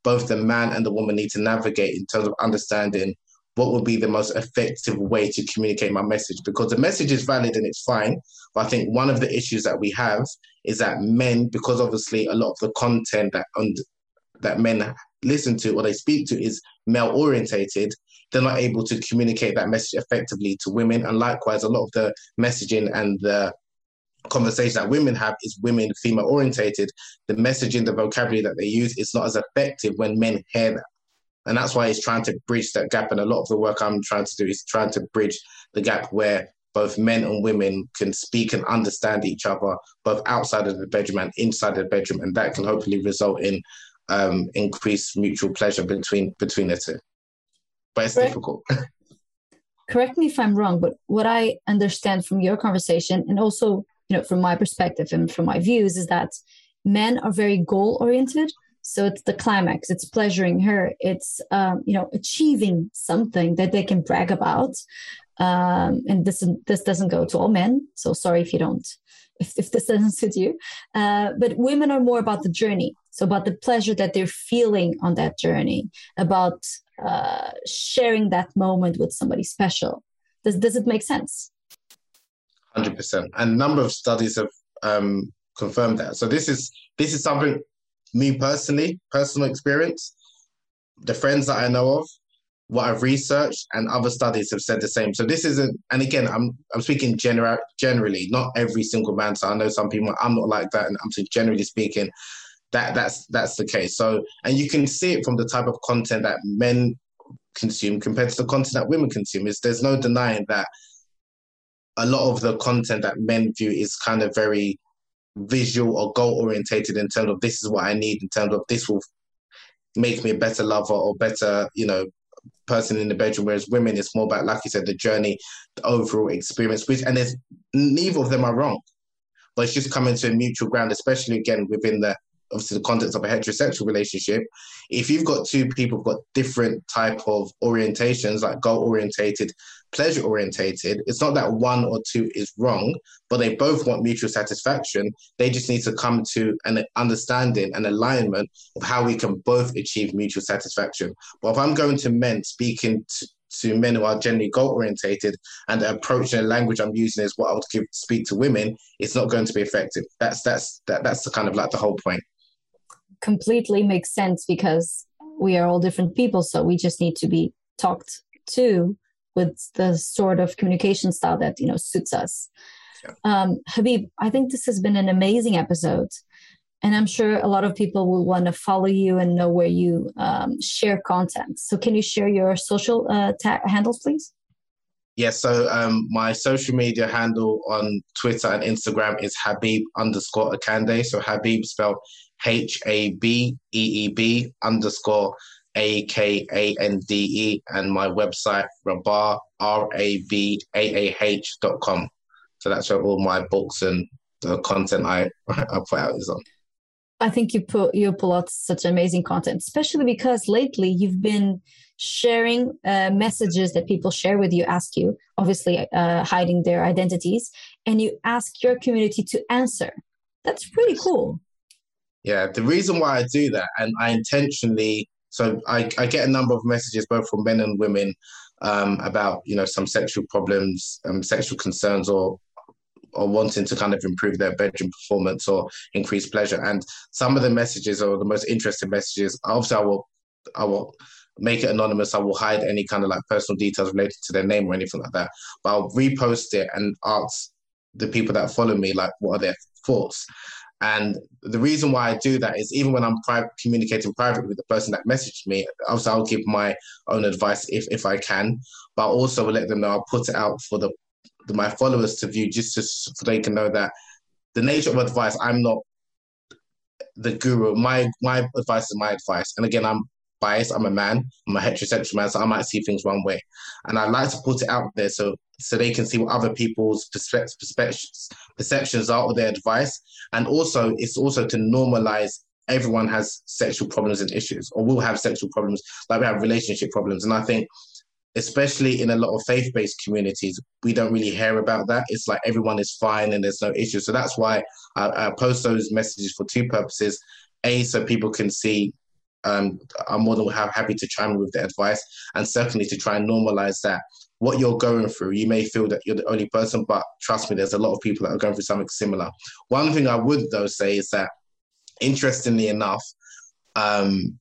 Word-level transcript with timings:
both 0.02 0.28
the 0.28 0.36
man 0.36 0.72
and 0.72 0.84
the 0.84 0.92
woman 0.92 1.16
need 1.16 1.30
to 1.30 1.40
navigate 1.40 1.96
in 1.96 2.06
terms 2.06 2.26
of 2.26 2.34
understanding 2.40 3.14
what 3.56 3.72
would 3.72 3.84
be 3.84 3.96
the 3.96 4.08
most 4.08 4.34
effective 4.36 4.96
way 4.96 5.30
to 5.30 5.44
communicate 5.52 5.92
my 5.92 6.02
message 6.02 6.38
because 6.44 6.70
the 6.70 6.78
message 6.78 7.12
is 7.12 7.24
valid 7.24 7.56
and 7.56 7.66
it's 7.66 7.82
fine. 7.82 8.18
But 8.54 8.66
I 8.66 8.68
think 8.68 8.94
one 8.94 9.10
of 9.10 9.20
the 9.20 9.34
issues 9.34 9.64
that 9.64 9.78
we 9.78 9.90
have 9.92 10.24
is 10.64 10.78
that 10.78 11.00
men, 11.00 11.48
because 11.48 11.80
obviously 11.80 12.26
a 12.26 12.34
lot 12.34 12.52
of 12.52 12.58
the 12.60 12.72
content 12.76 13.32
that 13.32 13.46
that 14.40 14.60
men 14.60 14.94
listen 15.22 15.56
to 15.58 15.74
or 15.74 15.82
they 15.82 15.92
speak 15.92 16.26
to 16.28 16.42
is 16.42 16.60
male 16.90 17.10
orientated, 17.14 17.92
they're 18.32 18.42
not 18.42 18.58
able 18.58 18.84
to 18.84 19.00
communicate 19.00 19.54
that 19.56 19.68
message 19.68 20.00
effectively 20.00 20.56
to 20.62 20.70
women. 20.70 21.04
And 21.06 21.18
likewise, 21.18 21.62
a 21.62 21.68
lot 21.68 21.84
of 21.84 21.90
the 21.92 22.14
messaging 22.40 22.90
and 22.94 23.18
the 23.20 23.52
conversation 24.28 24.74
that 24.74 24.88
women 24.88 25.14
have 25.14 25.34
is 25.42 25.58
women 25.62 25.92
female 26.02 26.26
orientated. 26.26 26.90
The 27.28 27.34
messaging, 27.34 27.84
the 27.84 27.92
vocabulary 27.92 28.42
that 28.42 28.56
they 28.56 28.66
use 28.66 28.96
is 28.98 29.14
not 29.14 29.26
as 29.26 29.36
effective 29.36 29.94
when 29.96 30.18
men 30.18 30.42
hear 30.52 30.74
that. 30.74 30.84
And 31.46 31.56
that's 31.56 31.74
why 31.74 31.88
he's 31.88 32.04
trying 32.04 32.22
to 32.24 32.38
bridge 32.46 32.72
that 32.72 32.90
gap. 32.90 33.10
And 33.10 33.20
a 33.20 33.24
lot 33.24 33.40
of 33.40 33.48
the 33.48 33.56
work 33.56 33.80
I'm 33.80 34.02
trying 34.02 34.26
to 34.26 34.36
do 34.36 34.46
is 34.46 34.64
trying 34.64 34.90
to 34.90 35.00
bridge 35.12 35.38
the 35.72 35.80
gap 35.80 36.12
where 36.12 36.52
both 36.74 36.98
men 36.98 37.24
and 37.24 37.42
women 37.42 37.88
can 37.96 38.12
speak 38.12 38.52
and 38.52 38.64
understand 38.66 39.24
each 39.24 39.46
other, 39.46 39.76
both 40.04 40.22
outside 40.26 40.68
of 40.68 40.78
the 40.78 40.86
bedroom 40.86 41.18
and 41.18 41.32
inside 41.36 41.74
the 41.74 41.84
bedroom. 41.84 42.20
And 42.20 42.34
that 42.36 42.54
can 42.54 42.64
hopefully 42.64 43.02
result 43.02 43.40
in 43.40 43.60
um, 44.10 44.50
increase 44.54 45.16
mutual 45.16 45.50
pleasure 45.50 45.84
between 45.84 46.34
between 46.38 46.68
the 46.68 46.76
two. 46.76 46.98
but 47.94 48.04
it's 48.04 48.14
correct, 48.14 48.30
difficult. 48.30 48.62
correct 49.88 50.18
me 50.18 50.26
if 50.26 50.38
I'm 50.38 50.54
wrong, 50.54 50.80
but 50.80 50.94
what 51.06 51.26
I 51.26 51.56
understand 51.66 52.26
from 52.26 52.40
your 52.40 52.56
conversation 52.56 53.24
and 53.28 53.38
also, 53.38 53.84
you 54.08 54.16
know, 54.16 54.22
from 54.22 54.40
my 54.40 54.56
perspective 54.56 55.08
and 55.12 55.30
from 55.30 55.46
my 55.46 55.58
views 55.58 55.96
is 55.96 56.06
that 56.06 56.30
men 56.84 57.18
are 57.18 57.32
very 57.32 57.58
goal 57.58 57.98
oriented. 58.00 58.52
So 58.82 59.04
it's 59.06 59.22
the 59.22 59.34
climax, 59.34 59.90
it's 59.90 60.06
pleasuring 60.06 60.60
her, 60.60 60.92
it's, 61.00 61.40
um, 61.50 61.82
you 61.84 61.94
know, 61.94 62.08
achieving 62.12 62.90
something 62.94 63.56
that 63.56 63.72
they 63.72 63.84
can 63.84 64.00
brag 64.00 64.30
about. 64.30 64.74
Um, 65.38 66.02
and 66.08 66.24
this, 66.24 66.42
this 66.66 66.82
doesn't 66.82 67.08
go 67.08 67.24
to 67.26 67.38
all 67.38 67.48
men. 67.48 67.88
So 67.94 68.12
sorry 68.14 68.40
if 68.40 68.52
you 68.52 68.58
don't 68.58 68.86
if, 69.40 69.58
if 69.58 69.72
this 69.72 69.86
doesn't 69.86 70.12
suit 70.12 70.36
you. 70.36 70.58
Uh, 70.94 71.30
but 71.38 71.56
women 71.56 71.90
are 71.90 72.00
more 72.00 72.18
about 72.18 72.42
the 72.42 72.48
journey. 72.48 72.94
So 73.10 73.24
about 73.24 73.44
the 73.44 73.52
pleasure 73.52 73.94
that 73.94 74.14
they're 74.14 74.26
feeling 74.26 74.96
on 75.02 75.14
that 75.14 75.38
journey, 75.38 75.90
about 76.16 76.64
uh, 77.04 77.50
sharing 77.66 78.30
that 78.30 78.54
moment 78.54 78.98
with 78.98 79.12
somebody 79.12 79.42
special. 79.42 80.04
Does, 80.44 80.56
does 80.56 80.76
it 80.76 80.86
make 80.86 81.02
sense? 81.02 81.50
100%. 82.76 83.28
And 83.36 83.52
a 83.52 83.56
number 83.56 83.82
of 83.82 83.92
studies 83.92 84.36
have 84.36 84.50
um, 84.82 85.32
confirmed 85.58 85.98
that. 85.98 86.16
So 86.16 86.26
this 86.26 86.48
is 86.48 86.70
this 86.96 87.12
is 87.14 87.22
something 87.22 87.60
me 88.14 88.36
personally, 88.36 89.00
personal 89.10 89.48
experience. 89.48 90.14
The 91.02 91.14
friends 91.14 91.46
that 91.46 91.58
I 91.58 91.68
know 91.68 91.98
of, 91.98 92.08
what 92.70 92.88
I've 92.88 93.02
researched 93.02 93.66
and 93.72 93.88
other 93.88 94.10
studies 94.10 94.52
have 94.52 94.60
said 94.60 94.80
the 94.80 94.86
same. 94.86 95.12
So 95.12 95.24
this 95.24 95.44
isn't, 95.44 95.76
and 95.90 96.02
again, 96.02 96.28
I'm 96.28 96.56
I'm 96.72 96.80
speaking 96.80 97.16
general 97.16 97.58
generally, 97.80 98.28
not 98.30 98.52
every 98.56 98.84
single 98.84 99.16
man. 99.16 99.34
So 99.34 99.48
I 99.48 99.54
know 99.54 99.68
some 99.68 99.88
people, 99.88 100.14
I'm 100.20 100.36
not 100.36 100.48
like 100.48 100.70
that, 100.70 100.86
and 100.86 100.96
I'm 101.02 101.24
generally 101.32 101.64
speaking, 101.64 102.08
that 102.70 102.94
that's 102.94 103.26
that's 103.26 103.56
the 103.56 103.66
case. 103.66 103.96
So 103.96 104.22
and 104.44 104.56
you 104.56 104.70
can 104.70 104.86
see 104.86 105.14
it 105.14 105.24
from 105.24 105.34
the 105.34 105.46
type 105.46 105.66
of 105.66 105.80
content 105.84 106.22
that 106.22 106.38
men 106.44 106.94
consume 107.56 107.98
compared 107.98 108.30
to 108.30 108.42
the 108.42 108.48
content 108.48 108.74
that 108.74 108.88
women 108.88 109.10
consume. 109.10 109.48
Is 109.48 109.58
there's 109.58 109.82
no 109.82 110.00
denying 110.00 110.46
that 110.48 110.68
a 111.96 112.06
lot 112.06 112.30
of 112.30 112.40
the 112.40 112.56
content 112.58 113.02
that 113.02 113.18
men 113.18 113.52
view 113.58 113.70
is 113.70 113.96
kind 113.96 114.22
of 114.22 114.32
very 114.32 114.78
visual 115.36 115.96
or 115.96 116.12
goal 116.12 116.40
orientated 116.40 116.96
in 116.96 117.08
terms 117.08 117.30
of 117.30 117.40
this 117.40 117.64
is 117.64 117.68
what 117.68 117.82
I 117.82 117.94
need 117.94 118.22
in 118.22 118.28
terms 118.28 118.54
of 118.54 118.62
this 118.68 118.88
will 118.88 119.02
make 119.96 120.22
me 120.22 120.30
a 120.30 120.38
better 120.38 120.62
lover 120.62 120.94
or 120.94 121.16
better, 121.16 121.68
you 121.74 121.84
know, 121.84 122.06
person 122.70 122.96
in 122.98 123.08
the 123.08 123.14
bedroom, 123.14 123.46
whereas 123.46 123.68
women, 123.68 123.98
it's 123.98 124.14
more 124.14 124.26
about, 124.26 124.46
like 124.46 124.60
you 124.64 124.70
said, 124.70 124.86
the 124.86 124.94
journey, 124.94 125.36
the 125.74 125.84
overall 125.84 126.28
experience. 126.28 126.86
Which 126.86 127.02
and 127.02 127.16
there's 127.16 127.36
neither 127.74 128.20
of 128.20 128.30
them 128.30 128.44
are 128.44 128.54
wrong, 128.54 128.80
but 129.56 129.62
it's 129.62 129.74
just 129.74 129.92
coming 129.92 130.14
to 130.14 130.28
a 130.28 130.32
mutual 130.32 130.68
ground, 130.68 130.92
especially 130.92 131.36
again 131.38 131.66
within 131.68 132.00
the 132.00 132.16
obviously 132.52 132.78
the 132.78 132.84
context 132.84 133.16
of 133.16 133.24
a 133.24 133.28
heterosexual 133.28 133.86
relationship, 133.86 134.42
if 134.90 135.08
you've 135.08 135.24
got 135.24 135.46
two 135.46 135.68
people 135.68 135.98
who've 135.98 136.04
got 136.04 136.20
different 136.34 136.86
type 136.88 137.20
of 137.26 137.50
orientations, 137.62 138.42
like 138.42 138.60
goal 138.60 138.82
orientated, 138.82 139.52
pleasure 139.92 140.22
orientated, 140.22 141.02
it's 141.06 141.20
not 141.20 141.34
that 141.34 141.52
one 141.52 141.84
or 141.84 142.00
two 142.06 142.30
is 142.34 142.52
wrong, 142.58 142.94
but 143.28 143.38
they 143.38 143.54
both 143.56 143.86
want 143.86 144.02
mutual 144.02 144.28
satisfaction. 144.28 145.10
They 145.38 145.50
just 145.50 145.68
need 145.68 145.82
to 145.82 145.92
come 145.94 146.22
to 146.32 146.56
an 146.64 146.84
understanding 146.96 147.72
and 147.74 147.86
alignment 147.86 148.50
of 148.76 148.82
how 148.82 149.04
we 149.04 149.16
can 149.16 149.36
both 149.44 149.74
achieve 149.76 150.14
mutual 150.14 150.42
satisfaction. 150.42 151.14
But 151.42 151.52
if 151.52 151.58
I'm 151.58 151.74
going 151.74 151.96
to 151.98 152.10
men 152.10 152.44
speaking 152.44 153.04
to, 153.18 153.28
to 153.62 153.76
men 153.76 153.96
who 153.96 154.04
are 154.04 154.18
generally 154.18 154.50
goal 154.50 154.70
orientated 154.70 155.34
and 155.68 155.80
the 155.80 155.90
approach 155.90 156.32
and 156.32 156.44
the 156.44 156.48
language 156.48 156.80
I'm 156.80 156.94
using 156.94 157.24
is 157.24 157.34
what 157.36 157.50
I 157.50 157.54
would 157.54 157.64
give 157.72 157.84
speak 157.90 158.26
to 158.26 158.36
women, 158.36 158.76
it's 159.00 159.16
not 159.16 159.28
going 159.28 159.44
to 159.44 159.52
be 159.52 159.62
effective. 159.62 160.04
That's 160.20 160.42
that's 160.42 160.82
that, 160.86 161.02
that's 161.02 161.22
the 161.24 161.30
kind 161.30 161.48
of 161.48 161.56
like 161.56 161.70
the 161.70 161.76
whole 161.76 161.98
point 162.04 162.22
completely 163.20 163.82
makes 163.82 164.12
sense 164.12 164.44
because 164.46 165.06
we 165.38 165.56
are 165.56 165.66
all 165.66 165.80
different 165.80 166.14
people. 166.14 166.42
So 166.42 166.62
we 166.62 166.76
just 166.76 167.00
need 167.00 167.16
to 167.16 167.28
be 167.28 167.52
talked 167.78 168.22
to 168.48 168.96
with 169.34 169.70
the 169.74 169.96
sort 169.96 170.40
of 170.40 170.56
communication 170.56 171.12
style 171.12 171.38
that, 171.38 171.60
you 171.60 171.66
know, 171.66 171.76
suits 171.76 172.12
us. 172.12 172.48
Yeah. 173.04 173.14
Um, 173.24 173.60
Habeeb, 173.70 174.10
I 174.18 174.30
think 174.30 174.50
this 174.50 174.66
has 174.66 174.80
been 174.80 174.96
an 174.96 175.08
amazing 175.08 175.56
episode. 175.56 176.08
And 176.82 176.94
I'm 176.94 177.06
sure 177.06 177.38
a 177.38 177.46
lot 177.46 177.64
of 177.64 177.74
people 177.74 178.10
will 178.10 178.24
want 178.24 178.46
to 178.46 178.52
follow 178.52 178.86
you 178.86 179.18
and 179.18 179.34
know 179.34 179.50
where 179.50 179.66
you 179.66 180.10
um, 180.16 180.60
share 180.62 181.00
content. 181.06 181.58
So, 181.58 181.76
can 181.76 181.94
you 181.94 182.00
share 182.00 182.28
your 182.28 182.56
social 182.56 183.06
uh, 183.10 183.34
ta- 183.42 183.60
handles, 183.66 183.98
please? 183.98 184.32
Yes, 185.16 185.44
yeah, 185.44 185.50
so 185.52 185.68
um, 185.68 186.06
my 186.08 186.32
social 186.32 186.74
media 186.74 187.06
handle 187.06 187.60
on 187.68 188.00
Twitter 188.18 188.48
and 188.48 188.62
Instagram 188.62 189.22
is 189.22 189.36
Habeeb 189.44 189.82
underscore 189.98 190.52
Akande. 190.52 191.04
So 191.04 191.20
Habeeb 191.20 191.66
spelled 191.66 191.98
H 192.44 192.80
A 192.86 193.12
B 193.12 193.56
E 193.72 194.04
E 194.04 194.08
B 194.08 194.52
underscore 194.62 195.36
A 195.74 196.04
K 196.06 196.46
A 196.52 196.76
N 196.80 197.00
D 197.00 197.14
E, 197.14 197.62
and 197.68 197.92
my 197.92 198.08
website, 198.08 198.66
Rabaah, 198.86 199.38
R 199.60 199.88
A 199.94 200.22
B 200.28 200.60
A 200.74 201.08
A 201.10 201.16
H 201.20 201.56
dot 201.60 201.80
com. 201.80 202.08
So 202.58 202.68
that's 202.68 202.90
where 202.90 203.02
all 203.02 203.22
my 203.22 203.46
books 203.46 203.82
and 203.82 204.06
the 204.42 204.58
content 204.60 205.06
I, 205.06 205.30
I 205.48 205.80
put 205.88 205.98
out 205.98 206.14
is 206.16 206.28
on. 206.28 206.42
I 207.22 207.28
think 207.28 207.52
you 207.52 207.60
put 207.60 207.94
you 207.94 208.12
pull 208.12 208.32
out 208.32 208.48
such 208.48 208.84
amazing 208.84 209.24
content, 209.24 209.58
especially 209.58 210.04
because 210.04 210.48
lately 210.48 210.88
you've 210.88 211.20
been 211.20 211.60
sharing 211.98 212.72
uh, 212.82 213.10
messages 213.12 213.74
that 213.74 213.86
people 213.86 214.10
share 214.10 214.38
with 214.38 214.54
you, 214.54 214.64
ask 214.64 214.96
you, 214.96 215.18
obviously 215.36 215.86
uh, 215.92 216.24
hiding 216.24 216.62
their 216.62 216.82
identities, 216.82 217.50
and 217.84 218.00
you 218.00 218.18
ask 218.24 218.62
your 218.62 218.78
community 218.78 219.22
to 219.22 219.44
answer. 219.52 219.92
That's 220.44 220.66
pretty 220.70 220.96
cool. 220.98 221.40
Yeah, 222.24 222.48
the 222.52 222.62
reason 222.62 223.00
why 223.00 223.18
I 223.18 223.24
do 223.32 223.50
that, 223.50 223.68
and 223.78 223.94
I 224.00 224.10
intentionally, 224.10 225.08
so 225.30 225.60
I, 225.66 225.88
I 225.96 226.06
get 226.06 226.28
a 226.28 226.30
number 226.30 226.54
of 226.54 226.64
messages 226.64 227.06
both 227.08 227.28
from 227.28 227.44
men 227.44 227.60
and 227.60 227.78
women 227.78 228.14
um, 228.62 228.98
about 229.00 229.42
you 229.46 229.56
know 229.56 229.64
some 229.64 229.86
sexual 229.86 230.24
problems, 230.28 231.00
um, 231.08 231.22
sexual 231.22 231.56
concerns, 231.56 232.08
or 232.08 232.38
or 233.14 233.28
wanting 233.28 233.64
to 233.64 233.76
kind 233.76 233.94
of 233.94 234.00
improve 234.04 234.38
their 234.38 234.54
bedroom 234.56 234.90
performance 234.90 235.48
or 235.48 235.68
increase 235.94 236.28
pleasure. 236.28 236.62
And 236.62 236.82
some 237.10 237.36
of 237.36 237.42
the 237.42 237.50
messages 237.50 238.02
or 238.02 238.18
the 238.18 238.24
most 238.24 238.44
interesting 238.44 238.90
messages, 238.90 239.38
obviously, 239.44 239.76
I 239.78 239.80
will 239.80 240.08
I 240.56 240.64
will 240.64 240.94
make 241.38 241.64
it 241.64 241.70
anonymous. 241.70 242.14
I 242.14 242.18
will 242.18 242.36
hide 242.36 242.60
any 242.60 242.84
kind 242.84 243.02
of 243.02 243.10
like 243.10 243.22
personal 243.28 243.56
details 243.56 243.92
related 243.92 244.16
to 244.24 244.32
their 244.32 244.46
name 244.46 244.66
or 244.66 244.74
anything 244.74 245.00
like 245.00 245.12
that. 245.12 245.30
But 245.64 245.70
I'll 245.70 245.90
repost 245.92 246.52
it 246.52 246.68
and 246.74 246.94
ask 247.04 247.50
the 247.94 248.08
people 248.08 248.34
that 248.34 248.50
follow 248.50 248.76
me 248.76 248.92
like 248.92 249.12
what 249.20 249.36
are 249.36 249.40
their 249.40 249.56
thoughts. 249.86 250.26
And 250.82 251.18
the 251.42 251.58
reason 251.58 251.92
why 251.92 252.10
I 252.10 252.16
do 252.18 252.38
that 252.38 252.58
is 252.58 252.72
even 252.72 252.92
when 252.92 253.04
I'm 253.04 253.20
pri- 253.22 253.48
communicating 253.60 254.14
privately 254.14 254.48
with 254.48 254.56
the 254.56 254.64
person 254.64 254.92
that 254.92 255.02
messaged 255.06 255.46
me, 255.46 255.66
obviously 255.86 256.12
I'll 256.12 256.24
give 256.24 256.46
my 256.46 256.74
own 257.08 257.24
advice 257.24 257.66
if, 257.68 257.86
if 257.90 258.06
I 258.06 258.16
can, 258.16 258.58
but 258.96 259.06
I'll 259.06 259.12
also 259.12 259.50
let 259.50 259.68
them 259.68 259.80
know 259.80 259.88
I'll 259.88 260.06
put 260.10 260.28
it 260.28 260.34
out 260.34 260.60
for 260.62 260.78
the, 260.78 260.90
the 261.46 261.54
my 261.54 261.68
followers 261.68 262.16
to 262.16 262.28
view 262.28 262.50
just 262.50 262.72
so 262.74 263.12
they 263.24 263.40
can 263.40 263.54
know 263.54 263.68
that 263.68 263.92
the 264.54 264.62
nature 264.62 264.90
of 264.90 264.96
advice, 264.96 265.36
I'm 265.40 265.62
not 265.62 265.78
the 267.16 267.32
guru. 267.32 267.74
My 267.74 268.08
my 268.22 268.48
advice 268.56 268.84
is 268.84 268.96
my 268.96 269.10
advice. 269.10 269.52
And 269.56 269.66
again, 269.66 269.84
I'm 269.84 270.02
biased. 270.40 270.72
I'm 270.72 270.86
a 270.86 270.90
man. 270.90 271.24
I'm 271.48 271.56
a 271.56 271.60
heterosexual 271.60 272.14
man, 272.14 272.30
so 272.30 272.40
I 272.40 272.46
might 272.46 272.64
see 272.64 272.80
things 272.80 273.04
one 273.04 273.22
way. 273.24 273.40
And 273.86 273.98
I 273.98 274.08
like 274.08 274.30
to 274.30 274.38
put 274.44 274.62
it 274.62 274.68
out 274.68 274.90
there 274.96 275.08
so 275.08 275.36
so 275.60 275.76
they 275.76 275.92
can 275.92 276.06
see 276.06 276.18
what 276.18 276.34
other 276.34 276.52
people's 276.54 277.06
perspectives, 277.12 278.28
perceptions 278.56 279.10
are 279.10 279.24
or 279.24 279.34
their 279.34 279.48
advice. 279.48 280.00
And 280.32 280.46
also, 280.46 280.94
it's 280.96 281.16
also 281.18 281.46
to 281.46 281.56
normalize 281.56 282.32
everyone 282.68 283.08
has 283.08 283.42
sexual 283.46 283.88
problems 283.88 284.20
and 284.20 284.32
issues, 284.32 284.70
or 284.72 284.84
will 284.84 285.00
have 285.00 285.20
sexual 285.20 285.50
problems, 285.52 285.82
like 286.08 286.20
we 286.20 286.26
have 286.26 286.40
relationship 286.40 286.90
problems. 286.90 287.24
And 287.24 287.34
I 287.34 287.42
think, 287.42 287.66
especially 288.36 289.02
in 289.02 289.10
a 289.10 289.16
lot 289.16 289.34
of 289.34 289.42
faith-based 289.46 290.00
communities, 290.04 290.58
we 290.82 290.92
don't 290.92 291.12
really 291.12 291.30
hear 291.30 291.58
about 291.58 291.88
that. 291.88 292.04
It's 292.08 292.28
like 292.28 292.40
everyone 292.46 292.78
is 292.78 292.92
fine 292.92 293.32
and 293.32 293.42
there's 293.42 293.60
no 293.60 293.72
issue. 293.74 294.00
So 294.00 294.12
that's 294.12 294.38
why 294.38 294.62
I, 294.96 295.26
I 295.26 295.32
post 295.38 295.64
those 295.64 295.92
messages 295.92 296.32
for 296.36 296.46
two 296.46 296.66
purposes: 296.68 297.20
a, 297.64 297.82
so 297.82 298.04
people 298.04 298.30
can 298.30 298.50
see 298.50 298.92
um, 299.44 299.78
I'm 300.08 300.22
more 300.22 300.36
than 300.36 300.48
happy 300.48 300.94
to 300.94 301.08
chime 301.08 301.32
in 301.32 301.38
with 301.38 301.52
the 301.52 301.64
advice. 301.64 302.02
And 302.34 302.46
secondly, 302.46 302.86
to 302.86 302.96
try 302.96 303.16
and 303.16 303.28
normalize 303.28 303.80
that 303.82 304.02
what 304.38 304.58
you're 304.58 304.78
going 304.78 305.08
through, 305.08 305.32
you 305.32 305.46
may 305.46 305.64
feel 305.64 305.86
that 305.88 306.00
you're 306.06 306.16
the 306.16 306.28
only 306.28 306.48
person, 306.48 306.84
but 306.84 307.02
trust 307.20 307.50
me, 307.50 307.56
there's 307.56 307.74
a 307.74 307.78
lot 307.78 307.94
of 307.94 308.00
people 308.00 308.26
that 308.26 308.34
are 308.34 308.38
going 308.38 308.54
through 308.54 308.62
something 308.62 308.88
similar. 308.88 309.30
One 309.68 309.92
thing 309.92 310.06
I 310.06 310.16
would, 310.16 310.50
though, 310.50 310.66
say 310.66 310.96
is 310.96 311.10
that, 311.10 311.30
interestingly 312.00 312.68
enough, 312.68 313.04
um, 313.76 314.38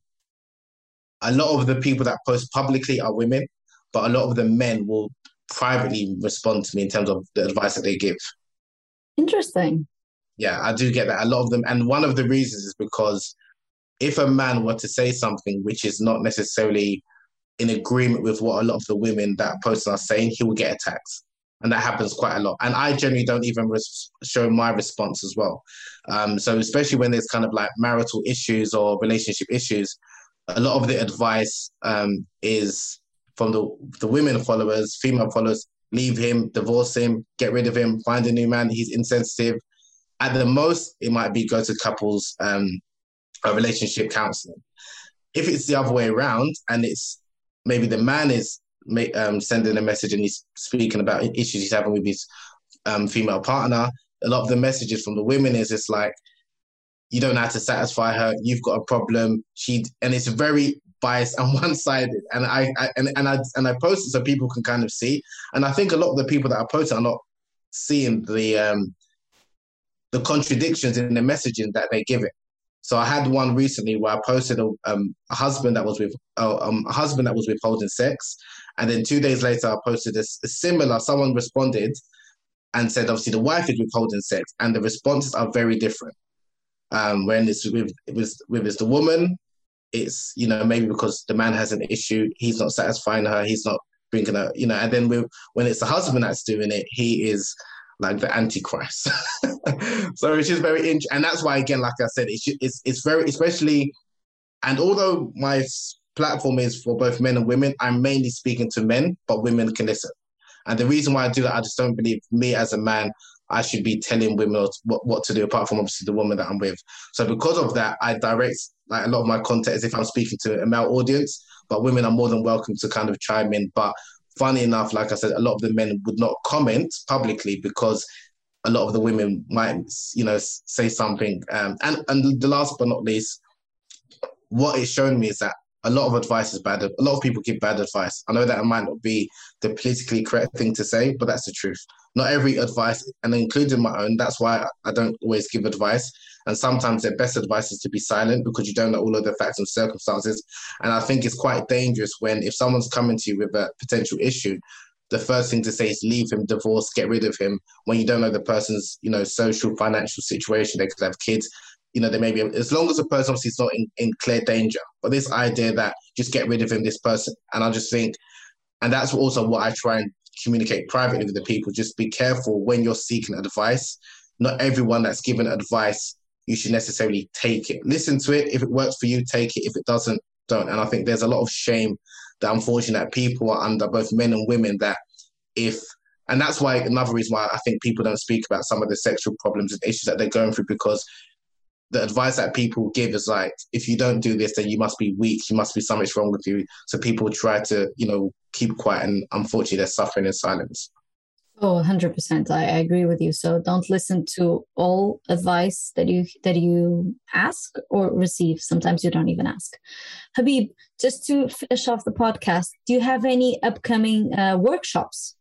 a 1.21 1.33
lot 1.33 1.59
of 1.59 1.67
the 1.67 1.75
people 1.75 2.05
that 2.05 2.19
post 2.25 2.51
publicly 2.53 3.01
are 3.01 3.13
women, 3.13 3.45
but 3.91 4.05
a 4.05 4.13
lot 4.13 4.29
of 4.29 4.35
the 4.35 4.45
men 4.45 4.87
will 4.87 5.11
privately 5.49 6.15
respond 6.21 6.63
to 6.63 6.75
me 6.75 6.83
in 6.83 6.89
terms 6.89 7.09
of 7.09 7.27
the 7.35 7.45
advice 7.45 7.75
that 7.75 7.81
they 7.81 7.97
give. 7.97 8.15
Interesting. 9.17 9.85
Yeah, 10.37 10.61
I 10.61 10.71
do 10.71 10.89
get 10.93 11.07
that. 11.07 11.23
A 11.23 11.27
lot 11.27 11.43
of 11.43 11.49
them, 11.49 11.65
and 11.67 11.85
one 11.85 12.05
of 12.05 12.15
the 12.15 12.23
reasons 12.23 12.63
is 12.63 12.75
because 12.79 13.35
if 13.99 14.17
a 14.17 14.27
man 14.27 14.63
were 14.63 14.75
to 14.75 14.87
say 14.87 15.11
something 15.11 15.61
which 15.63 15.85
is 15.85 15.99
not 15.99 16.21
necessarily 16.21 17.03
in 17.59 17.69
agreement 17.71 18.23
with 18.23 18.41
what 18.41 18.61
a 18.61 18.65
lot 18.65 18.75
of 18.75 18.85
the 18.85 18.95
women 18.95 19.35
that 19.37 19.61
post 19.63 19.87
are 19.87 19.97
saying, 19.97 20.31
he 20.33 20.43
will 20.43 20.53
get 20.53 20.73
attacked. 20.73 21.09
And 21.61 21.71
that 21.73 21.83
happens 21.83 22.13
quite 22.13 22.37
a 22.37 22.39
lot. 22.39 22.55
And 22.61 22.73
I 22.73 22.95
generally 22.95 23.25
don't 23.25 23.43
even 23.43 23.67
res- 23.67 24.11
show 24.23 24.49
my 24.49 24.69
response 24.69 25.25
as 25.25 25.33
well. 25.35 25.61
Um, 26.07 26.39
so, 26.39 26.57
especially 26.57 26.97
when 26.97 27.11
there's 27.11 27.27
kind 27.27 27.43
of 27.43 27.51
like 27.51 27.69
marital 27.77 28.23
issues 28.25 28.73
or 28.73 28.97
relationship 29.01 29.47
issues, 29.51 29.93
a 30.47 30.59
lot 30.61 30.81
of 30.81 30.87
the 30.87 31.01
advice 31.01 31.69
um, 31.81 32.25
is 32.41 33.01
from 33.35 33.51
the 33.51 33.67
the 33.99 34.07
women 34.07 34.39
followers, 34.39 34.97
female 35.01 35.29
followers, 35.31 35.67
leave 35.91 36.17
him, 36.17 36.49
divorce 36.49 36.95
him, 36.95 37.25
get 37.37 37.51
rid 37.51 37.67
of 37.67 37.75
him, 37.75 37.99
find 38.01 38.25
a 38.25 38.31
new 38.31 38.47
man. 38.47 38.69
He's 38.69 38.95
insensitive. 38.95 39.55
At 40.21 40.33
the 40.33 40.45
most, 40.45 40.95
it 41.01 41.11
might 41.11 41.33
be 41.33 41.45
go 41.45 41.61
to 41.61 41.75
couples 41.81 42.35
um, 42.39 42.79
a 43.45 43.53
relationship 43.53 44.11
counseling. 44.11 44.61
If 45.33 45.47
it's 45.47 45.67
the 45.67 45.75
other 45.75 45.93
way 45.93 46.07
around, 46.07 46.55
and 46.69 46.83
it's 46.83 47.21
maybe 47.65 47.87
the 47.87 47.97
man 47.97 48.31
is 48.31 48.59
um, 49.15 49.39
sending 49.39 49.77
a 49.77 49.81
message 49.81 50.13
and 50.13 50.21
he's 50.21 50.45
speaking 50.55 51.01
about 51.01 51.23
issues 51.23 51.61
he's 51.61 51.73
having 51.73 51.93
with 51.93 52.05
his 52.05 52.25
um, 52.85 53.07
female 53.07 53.41
partner, 53.41 53.89
a 54.23 54.27
lot 54.27 54.41
of 54.41 54.49
the 54.49 54.55
messages 54.55 55.03
from 55.03 55.15
the 55.15 55.23
women 55.23 55.55
is 55.55 55.71
it's 55.71 55.89
like 55.89 56.13
you 57.09 57.21
don't 57.21 57.35
have 57.35 57.51
to 57.51 57.59
satisfy 57.59 58.13
her. 58.13 58.33
You've 58.41 58.61
got 58.61 58.75
a 58.75 58.83
problem. 58.85 59.43
She 59.53 59.85
and 60.01 60.13
it's 60.13 60.27
very 60.27 60.81
biased 61.01 61.39
and 61.39 61.53
one 61.61 61.75
sided. 61.75 62.21
And 62.33 62.45
I, 62.45 62.71
I, 62.77 62.89
and 62.95 63.09
and 63.15 63.27
I 63.27 63.39
and 63.55 63.67
I 63.67 63.75
post 63.81 64.07
it 64.07 64.11
so 64.11 64.21
people 64.21 64.49
can 64.49 64.63
kind 64.63 64.83
of 64.83 64.91
see. 64.91 65.21
And 65.53 65.65
I 65.65 65.71
think 65.71 65.91
a 65.91 65.97
lot 65.97 66.11
of 66.11 66.17
the 66.17 66.25
people 66.25 66.49
that 66.49 66.59
I 66.59 66.65
post 66.71 66.91
are 66.91 67.01
not 67.01 67.19
seeing 67.71 68.23
the 68.25 68.57
um 68.57 68.95
the 70.11 70.21
contradictions 70.21 70.97
in 70.97 71.13
the 71.13 71.21
messaging 71.21 71.71
that 71.73 71.89
they 71.91 72.03
give 72.03 72.23
it. 72.23 72.31
So 72.89 72.97
I 72.97 73.05
had 73.05 73.27
one 73.27 73.53
recently 73.53 73.97
where 73.97 74.15
I 74.15 74.19
posted 74.25 74.57
a, 74.57 74.67
um, 74.85 75.15
a 75.29 75.35
husband 75.35 75.75
that 75.75 75.85
was 75.85 75.99
with 75.99 76.11
uh, 76.37 76.57
um, 76.57 76.83
a 76.89 76.91
husband 76.91 77.27
that 77.27 77.35
was 77.35 77.47
withholding 77.47 77.87
sex, 77.87 78.35
and 78.79 78.89
then 78.89 79.03
two 79.03 79.19
days 79.19 79.43
later 79.43 79.67
I 79.67 79.75
posted 79.85 80.15
a, 80.15 80.21
a 80.21 80.47
similar. 80.47 80.99
Someone 80.99 81.35
responded 81.35 81.95
and 82.73 82.91
said 82.91 83.07
obviously 83.11 83.33
the 83.33 83.41
wife 83.41 83.69
is 83.69 83.79
withholding 83.79 84.21
sex, 84.21 84.55
and 84.59 84.75
the 84.75 84.81
responses 84.81 85.35
are 85.35 85.51
very 85.51 85.75
different. 85.75 86.15
Um, 86.89 87.27
when 87.27 87.47
it's 87.47 87.63
with 87.69 87.91
with 88.11 88.35
with 88.47 88.65
it's 88.65 88.77
the 88.77 88.85
woman, 88.85 89.37
it's 89.93 90.33
you 90.35 90.47
know 90.47 90.63
maybe 90.65 90.87
because 90.87 91.23
the 91.27 91.35
man 91.35 91.53
has 91.53 91.71
an 91.71 91.83
issue, 91.91 92.27
he's 92.37 92.59
not 92.59 92.71
satisfying 92.71 93.25
her, 93.25 93.45
he's 93.45 93.67
not 93.67 93.79
bringing 94.09 94.33
her, 94.33 94.51
you 94.55 94.65
know, 94.65 94.73
and 94.73 94.91
then 94.91 95.07
with, 95.07 95.27
when 95.53 95.67
it's 95.67 95.81
the 95.81 95.85
husband 95.85 96.23
that's 96.23 96.41
doing 96.41 96.71
it, 96.71 96.87
he 96.89 97.29
is 97.29 97.53
like 97.99 98.19
the 98.19 98.35
antichrist. 98.35 99.03
so 100.15 100.33
it's 100.33 100.47
just 100.47 100.61
very 100.61 100.79
interesting, 100.81 101.11
and 101.11 101.23
that's 101.23 101.43
why 101.43 101.57
again, 101.57 101.81
like 101.81 101.93
I 102.01 102.07
said, 102.07 102.27
it's 102.29 102.47
it's 102.61 102.81
it's 102.85 103.03
very 103.03 103.25
especially, 103.25 103.91
and 104.63 104.79
although 104.79 105.31
my 105.35 105.63
platform 106.15 106.59
is 106.59 106.83
for 106.83 106.97
both 106.97 107.21
men 107.21 107.37
and 107.37 107.45
women, 107.45 107.73
I'm 107.79 108.01
mainly 108.01 108.29
speaking 108.29 108.69
to 108.73 108.81
men, 108.81 109.17
but 109.27 109.43
women 109.43 109.73
can 109.73 109.85
listen. 109.85 110.11
And 110.65 110.77
the 110.77 110.85
reason 110.85 111.13
why 111.13 111.25
I 111.25 111.29
do 111.29 111.43
that, 111.43 111.55
I 111.55 111.61
just 111.61 111.77
don't 111.77 111.95
believe 111.95 112.19
me 112.31 112.55
as 112.55 112.73
a 112.73 112.77
man, 112.77 113.11
I 113.49 113.61
should 113.61 113.83
be 113.83 113.99
telling 113.99 114.35
women 114.35 114.67
what, 114.83 115.05
what 115.05 115.23
to 115.25 115.33
do, 115.33 115.43
apart 115.43 115.67
from 115.67 115.79
obviously 115.79 116.05
the 116.05 116.13
woman 116.13 116.37
that 116.37 116.47
I'm 116.47 116.59
with. 116.59 116.77
So 117.13 117.25
because 117.25 117.57
of 117.57 117.73
that, 117.73 117.97
I 118.01 118.17
direct 118.17 118.57
like 118.89 119.07
a 119.07 119.09
lot 119.09 119.21
of 119.21 119.27
my 119.27 119.39
content 119.39 119.75
as 119.75 119.83
if 119.83 119.95
I'm 119.95 120.03
speaking 120.03 120.37
to 120.43 120.61
a 120.61 120.65
male 120.65 120.89
audience, 120.89 121.43
but 121.69 121.83
women 121.83 122.05
are 122.05 122.11
more 122.11 122.29
than 122.29 122.43
welcome 122.43 122.75
to 122.79 122.89
kind 122.89 123.09
of 123.09 123.19
chime 123.19 123.53
in. 123.53 123.71
But 123.73 123.93
funny 124.37 124.63
enough, 124.63 124.93
like 124.93 125.11
I 125.11 125.15
said, 125.15 125.31
a 125.31 125.39
lot 125.39 125.55
of 125.55 125.61
the 125.61 125.73
men 125.73 126.01
would 126.05 126.19
not 126.19 126.35
comment 126.45 126.93
publicly 127.07 127.59
because 127.61 128.05
a 128.65 128.69
lot 128.69 128.87
of 128.87 128.93
the 128.93 128.99
women 128.99 129.45
might, 129.49 129.81
you 130.13 130.23
know, 130.23 130.37
say 130.39 130.89
something. 130.89 131.41
Um, 131.51 131.77
and 131.81 132.03
and 132.07 132.41
the 132.41 132.47
last 132.47 132.75
but 132.77 132.87
not 132.87 133.03
least, 133.03 133.41
what 134.49 134.77
it's 134.77 134.91
shown 134.91 135.19
me 135.19 135.29
is 135.29 135.37
that 135.39 135.55
a 135.85 135.89
lot 135.89 136.07
of 136.07 136.15
advice 136.15 136.53
is 136.53 136.61
bad. 136.61 136.83
A 136.83 136.91
lot 136.99 137.15
of 137.15 137.21
people 137.21 137.41
give 137.41 137.59
bad 137.59 137.79
advice. 137.79 138.23
I 138.27 138.33
know 138.33 138.45
that 138.45 138.59
it 138.59 138.65
might 138.65 138.83
not 138.83 139.01
be 139.01 139.29
the 139.61 139.69
politically 139.69 140.23
correct 140.23 140.57
thing 140.57 140.73
to 140.75 140.83
say, 140.83 141.15
but 141.17 141.27
that's 141.27 141.45
the 141.45 141.53
truth. 141.53 141.79
Not 142.15 142.31
every 142.31 142.57
advice, 142.57 143.09
and 143.23 143.33
including 143.33 143.81
my 143.81 143.97
own, 143.97 144.17
that's 144.17 144.39
why 144.39 144.67
I 144.83 144.91
don't 144.91 145.15
always 145.21 145.47
give 145.47 145.65
advice. 145.65 146.11
And 146.49 146.57
sometimes 146.57 147.03
their 147.03 147.15
best 147.15 147.37
advice 147.37 147.71
is 147.71 147.79
to 147.81 147.89
be 147.89 147.99
silent 147.99 148.43
because 148.43 148.67
you 148.67 148.73
don't 148.73 148.91
know 148.91 149.01
all 149.01 149.15
of 149.15 149.23
the 149.23 149.35
facts 149.35 149.59
and 149.59 149.67
circumstances. 149.67 150.43
And 150.81 150.91
I 150.91 150.99
think 150.99 151.23
it's 151.23 151.35
quite 151.35 151.67
dangerous 151.67 152.11
when 152.19 152.41
if 152.41 152.55
someone's 152.55 152.89
coming 152.89 153.17
to 153.17 153.31
you 153.31 153.37
with 153.37 153.53
a 153.53 153.69
potential 153.79 154.17
issue, 154.19 154.57
the 155.11 155.19
first 155.19 155.51
thing 155.51 155.61
to 155.61 155.71
say 155.71 155.89
is 155.89 156.01
leave 156.03 156.31
him, 156.31 156.47
divorce, 156.47 156.89
get 156.95 157.07
rid 157.07 157.23
of 157.23 157.37
him 157.37 157.59
when 157.85 157.99
you 157.99 158.05
don't 158.05 158.21
know 158.21 158.31
the 158.31 158.41
person's, 158.41 158.97
you 159.03 159.11
know, 159.11 159.23
social, 159.23 159.75
financial 159.77 160.23
situation. 160.23 160.79
They 160.79 160.87
could 160.87 161.03
have 161.03 161.19
kids 161.19 161.47
you 161.93 162.01
know, 162.01 162.09
they 162.09 162.19
may 162.19 162.31
be 162.31 162.41
as 162.41 162.71
long 162.71 162.89
as 162.89 162.97
the 162.97 163.05
person 163.05 163.31
obviously 163.31 163.49
is 163.49 163.59
not 163.59 163.73
in, 163.73 163.87
in 163.97 164.11
clear 164.19 164.41
danger. 164.41 164.79
But 165.01 165.11
this 165.11 165.31
idea 165.31 165.73
that 165.73 165.95
just 166.15 166.31
get 166.31 166.47
rid 166.47 166.61
of 166.61 166.71
him, 166.71 166.83
this 166.83 166.99
person, 166.99 167.33
and 167.53 167.63
I 167.63 167.71
just 167.71 167.91
think, 167.91 168.15
and 168.81 168.93
that's 168.93 169.13
also 169.13 169.47
what 169.47 169.63
I 169.63 169.73
try 169.75 169.99
and 169.99 170.11
communicate 170.43 170.87
privately 170.87 171.25
with 171.25 171.35
the 171.35 171.41
people. 171.41 171.71
Just 171.71 171.97
be 171.97 172.09
careful 172.09 172.63
when 172.63 172.83
you're 172.83 172.95
seeking 172.95 173.35
advice. 173.35 173.97
Not 174.39 174.61
everyone 174.61 175.03
that's 175.03 175.21
given 175.21 175.47
advice, 175.47 176.15
you 176.49 176.55
should 176.55 176.71
necessarily 176.71 177.29
take 177.33 177.69
it. 177.69 177.85
Listen 177.85 178.17
to 178.19 178.33
it. 178.33 178.51
If 178.51 178.63
it 178.63 178.71
works 178.71 178.95
for 178.99 179.05
you, 179.05 179.23
take 179.23 179.55
it. 179.55 179.65
If 179.65 179.77
it 179.77 179.85
doesn't, 179.85 180.19
don't. 180.47 180.67
And 180.67 180.79
I 180.79 180.85
think 180.85 181.05
there's 181.05 181.21
a 181.21 181.27
lot 181.27 181.41
of 181.41 181.49
shame 181.49 181.95
that 182.41 182.51
unfortunately 182.51 183.05
that 183.05 183.13
people 183.13 183.51
are 183.51 183.61
under, 183.61 183.87
both 183.87 184.11
men 184.11 184.33
and 184.33 184.47
women, 184.47 184.77
that 184.79 184.97
if 185.55 185.79
and 186.27 186.41
that's 186.41 186.59
why 186.59 186.77
another 186.77 187.13
reason 187.13 187.33
why 187.35 187.47
I 187.51 187.57
think 187.65 187.81
people 187.81 188.03
don't 188.03 188.19
speak 188.19 188.45
about 188.49 188.63
some 188.63 188.81
of 188.81 188.89
the 188.89 188.95
sexual 188.95 189.35
problems 189.39 189.73
and 189.73 189.81
issues 189.83 190.03
that 190.03 190.17
they're 190.17 190.29
going 190.29 190.51
through 190.51 190.65
because 190.67 191.03
the 191.91 192.03
advice 192.03 192.35
that 192.37 192.53
people 192.53 192.91
give 192.91 193.15
is 193.15 193.27
like, 193.27 193.53
if 193.73 193.87
you 193.87 193.97
don't 193.97 194.19
do 194.19 194.37
this, 194.37 194.55
then 194.55 194.69
you 194.69 194.77
must 194.77 194.97
be 194.99 195.15
weak. 195.17 195.41
You 195.49 195.55
must 195.55 195.73
be 195.73 195.81
something's 195.81 196.15
wrong 196.15 196.31
with 196.31 196.45
you. 196.45 196.65
So 196.87 196.99
people 196.99 197.29
try 197.31 197.61
to, 197.61 197.89
you 197.95 198.07
know, 198.07 198.31
keep 198.53 198.77
quiet, 198.77 199.05
and 199.05 199.25
unfortunately, 199.31 199.77
they're 199.77 199.87
suffering 199.87 200.27
in 200.27 200.33
silence. 200.33 200.91
Oh, 201.61 201.83
100%. 201.85 202.49
I, 202.49 202.63
agree 202.63 203.05
with 203.05 203.19
you. 203.19 203.33
So 203.33 203.59
don't 203.59 203.89
listen 203.89 204.23
to 204.35 204.65
all 204.75 205.19
advice 205.27 205.91
that 205.97 206.07
you 206.07 206.25
that 206.43 206.55
you 206.55 207.15
ask 207.33 207.75
or 207.89 208.13
receive. 208.13 208.61
Sometimes 208.61 209.03
you 209.03 209.11
don't 209.11 209.27
even 209.27 209.45
ask. 209.45 209.73
Habeeb, 210.37 210.69
just 211.01 211.25
to 211.27 211.49
finish 211.49 211.87
off 211.89 212.05
the 212.05 212.11
podcast, 212.11 212.69
do 212.87 212.93
you 212.93 213.01
have 213.01 213.25
any 213.25 213.61
upcoming 213.61 214.33
uh, 214.33 214.57
workshops 214.57 215.35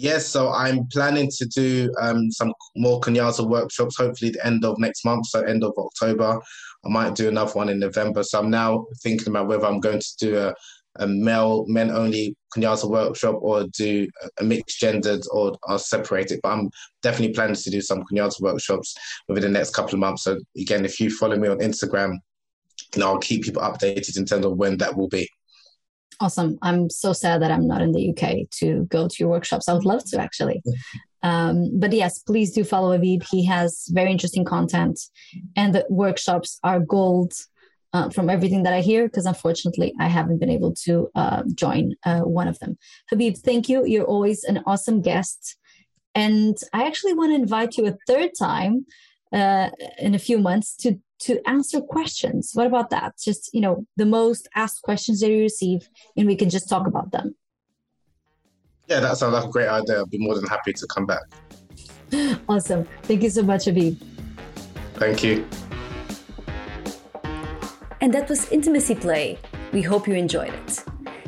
Yes, 0.00 0.28
so 0.28 0.52
I'm 0.52 0.86
planning 0.92 1.28
to 1.38 1.44
do 1.46 1.92
um, 2.00 2.30
some 2.30 2.52
more 2.76 3.00
Kunyaza 3.00 3.44
workshops, 3.44 3.96
hopefully 3.96 4.30
the 4.30 4.46
end 4.46 4.64
of 4.64 4.78
next 4.78 5.04
month, 5.04 5.26
so 5.26 5.40
end 5.40 5.64
of 5.64 5.72
October. 5.76 6.40
I 6.84 6.88
might 6.88 7.16
do 7.16 7.26
another 7.26 7.50
one 7.50 7.68
in 7.68 7.80
November. 7.80 8.22
So 8.22 8.38
I'm 8.38 8.48
now 8.48 8.86
thinking 9.02 9.26
about 9.26 9.48
whether 9.48 9.66
I'm 9.66 9.80
going 9.80 9.98
to 9.98 10.16
do 10.20 10.38
a, 10.38 10.54
a 10.96 11.06
male, 11.06 11.64
men 11.66 11.90
only 11.90 12.36
Kunyaza 12.54 12.88
workshop 12.88 13.36
or 13.40 13.66
do 13.76 14.08
a 14.40 14.44
mixed 14.44 14.80
gendered 14.80 15.22
or, 15.30 15.56
or 15.64 15.78
separate 15.78 16.30
it. 16.30 16.40
But 16.42 16.52
I'm 16.52 16.70
definitely 17.02 17.34
planning 17.34 17.54
to 17.54 17.70
do 17.70 17.80
some 17.80 18.04
Kunyaza 18.04 18.40
workshops 18.40 18.94
within 19.28 19.52
the 19.52 19.58
next 19.58 19.74
couple 19.74 19.94
of 19.94 20.00
months. 20.00 20.24
So 20.24 20.38
again, 20.56 20.84
if 20.84 20.98
you 20.98 21.10
follow 21.10 21.36
me 21.36 21.48
on 21.48 21.58
Instagram, 21.58 22.18
you 22.94 23.00
know, 23.00 23.08
I'll 23.08 23.18
keep 23.18 23.42
people 23.42 23.62
updated 23.62 24.16
in 24.16 24.24
terms 24.24 24.44
of 24.44 24.56
when 24.56 24.78
that 24.78 24.96
will 24.96 25.08
be. 25.08 25.28
Awesome. 26.20 26.58
I'm 26.62 26.90
so 26.90 27.12
sad 27.12 27.42
that 27.42 27.52
I'm 27.52 27.68
not 27.68 27.80
in 27.80 27.92
the 27.92 28.10
UK 28.10 28.50
to 28.58 28.86
go 28.86 29.06
to 29.06 29.16
your 29.20 29.28
workshops. 29.28 29.68
I 29.68 29.74
would 29.74 29.84
love 29.84 30.04
to 30.10 30.20
actually. 30.20 30.62
Um, 31.22 31.80
but 31.80 31.92
yes, 31.92 32.20
please 32.20 32.52
do 32.52 32.62
follow 32.62 32.96
Habeeb. 32.96 33.24
He 33.28 33.44
has 33.46 33.88
very 33.90 34.12
interesting 34.12 34.44
content, 34.44 35.00
and 35.56 35.74
the 35.74 35.84
workshops 35.90 36.60
are 36.62 36.78
gold 36.78 37.32
uh, 37.92 38.10
from 38.10 38.30
everything 38.30 38.62
that 38.64 38.72
I 38.72 38.80
hear. 38.80 39.06
Because 39.06 39.26
unfortunately, 39.26 39.94
I 40.00 40.08
haven't 40.08 40.38
been 40.38 40.50
able 40.50 40.74
to 40.84 41.10
uh, 41.14 41.42
join 41.54 41.94
uh, 42.04 42.20
one 42.20 42.48
of 42.48 42.58
them. 42.58 42.78
Habeeb, 43.12 43.38
thank 43.38 43.68
you. 43.68 43.84
You're 43.86 44.04
always 44.04 44.44
an 44.44 44.62
awesome 44.66 45.02
guest, 45.02 45.56
and 46.14 46.56
I 46.72 46.86
actually 46.86 47.14
want 47.14 47.30
to 47.30 47.36
invite 47.36 47.76
you 47.76 47.86
a 47.86 47.96
third 48.06 48.30
time 48.38 48.86
uh, 49.32 49.70
in 49.98 50.14
a 50.14 50.18
few 50.18 50.38
months 50.38 50.76
to 50.76 50.98
to 51.20 51.40
answer 51.48 51.80
questions. 51.80 52.52
What 52.54 52.66
about 52.66 52.90
that? 52.90 53.14
Just, 53.18 53.50
you 53.52 53.60
know, 53.60 53.86
the 53.96 54.06
most 54.06 54.48
asked 54.54 54.82
questions 54.82 55.20
that 55.20 55.30
you 55.30 55.40
receive, 55.40 55.88
and 56.16 56.26
we 56.26 56.36
can 56.36 56.48
just 56.48 56.68
talk 56.68 56.86
about 56.86 57.10
them. 57.10 57.34
Yeah, 58.86 59.00
that 59.00 59.16
sounds 59.18 59.34
like 59.34 59.44
a 59.44 59.48
great 59.48 59.68
idea. 59.68 60.00
I'd 60.00 60.10
be 60.10 60.18
more 60.18 60.34
than 60.34 60.46
happy 60.46 60.72
to 60.72 60.86
come 60.86 61.06
back. 61.06 61.22
Awesome. 62.48 62.88
Thank 63.02 63.22
you 63.22 63.28
so 63.28 63.42
much, 63.42 63.66
Habeeb. 63.66 64.02
Thank 64.94 65.22
you. 65.22 65.46
And 68.00 68.12
that 68.14 68.28
was 68.28 68.50
Intimacy 68.50 68.94
Play. 68.94 69.38
We 69.72 69.82
hope 69.82 70.06
you 70.06 70.14
enjoyed 70.14 70.54
it. 70.54 70.84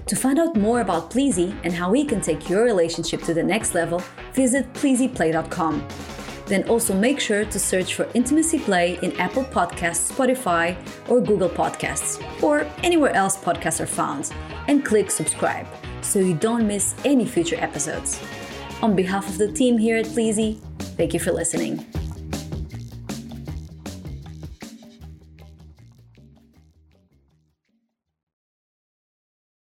To 0.07 0.17
find 0.17 0.39
out 0.39 0.57
more 0.57 0.81
about 0.81 1.11
Pleasy 1.11 1.55
and 1.65 1.73
how 1.73 1.91
we 1.91 2.05
can 2.05 2.21
take 2.21 2.49
your 2.49 2.65
relationship 2.65 3.23
to 3.23 3.35
the 3.35 3.43
next 3.43 3.75
level, 3.75 4.03
visit 4.33 4.73
pleasyplay.com. 4.73 5.87
Then 6.47 6.69
also 6.69 6.95
make 6.95 7.21
sure 7.21 7.45
to 7.45 7.59
search 7.61 7.95
for 7.95 8.09
Intimacy 8.15 8.59
Play 8.59 8.99
in 9.03 9.13
Apple 9.21 9.45
Podcasts, 9.45 10.13
Spotify, 10.13 10.77
or 11.09 11.21
Google 11.21 11.49
Podcasts, 11.49 12.21
or 12.43 12.67
anywhere 12.83 13.13
else 13.13 13.37
podcasts 13.37 13.81
are 13.81 13.87
found, 13.87 14.33
and 14.67 14.85
click 14.85 15.11
subscribe 15.11 15.67
so 16.03 16.19
you 16.19 16.35
don't 16.35 16.67
miss 16.67 16.95
any 17.05 17.25
future 17.25 17.57
episodes. 17.61 18.21
On 18.83 18.97
behalf 18.97 19.29
of 19.29 19.39
the 19.39 19.53
team 19.53 19.79
here 19.79 19.97
at 19.97 20.07
Pleasy, 20.07 20.59
thank 20.97 21.15
you 21.15 21.21
for 21.21 21.31
listening. 21.31 21.87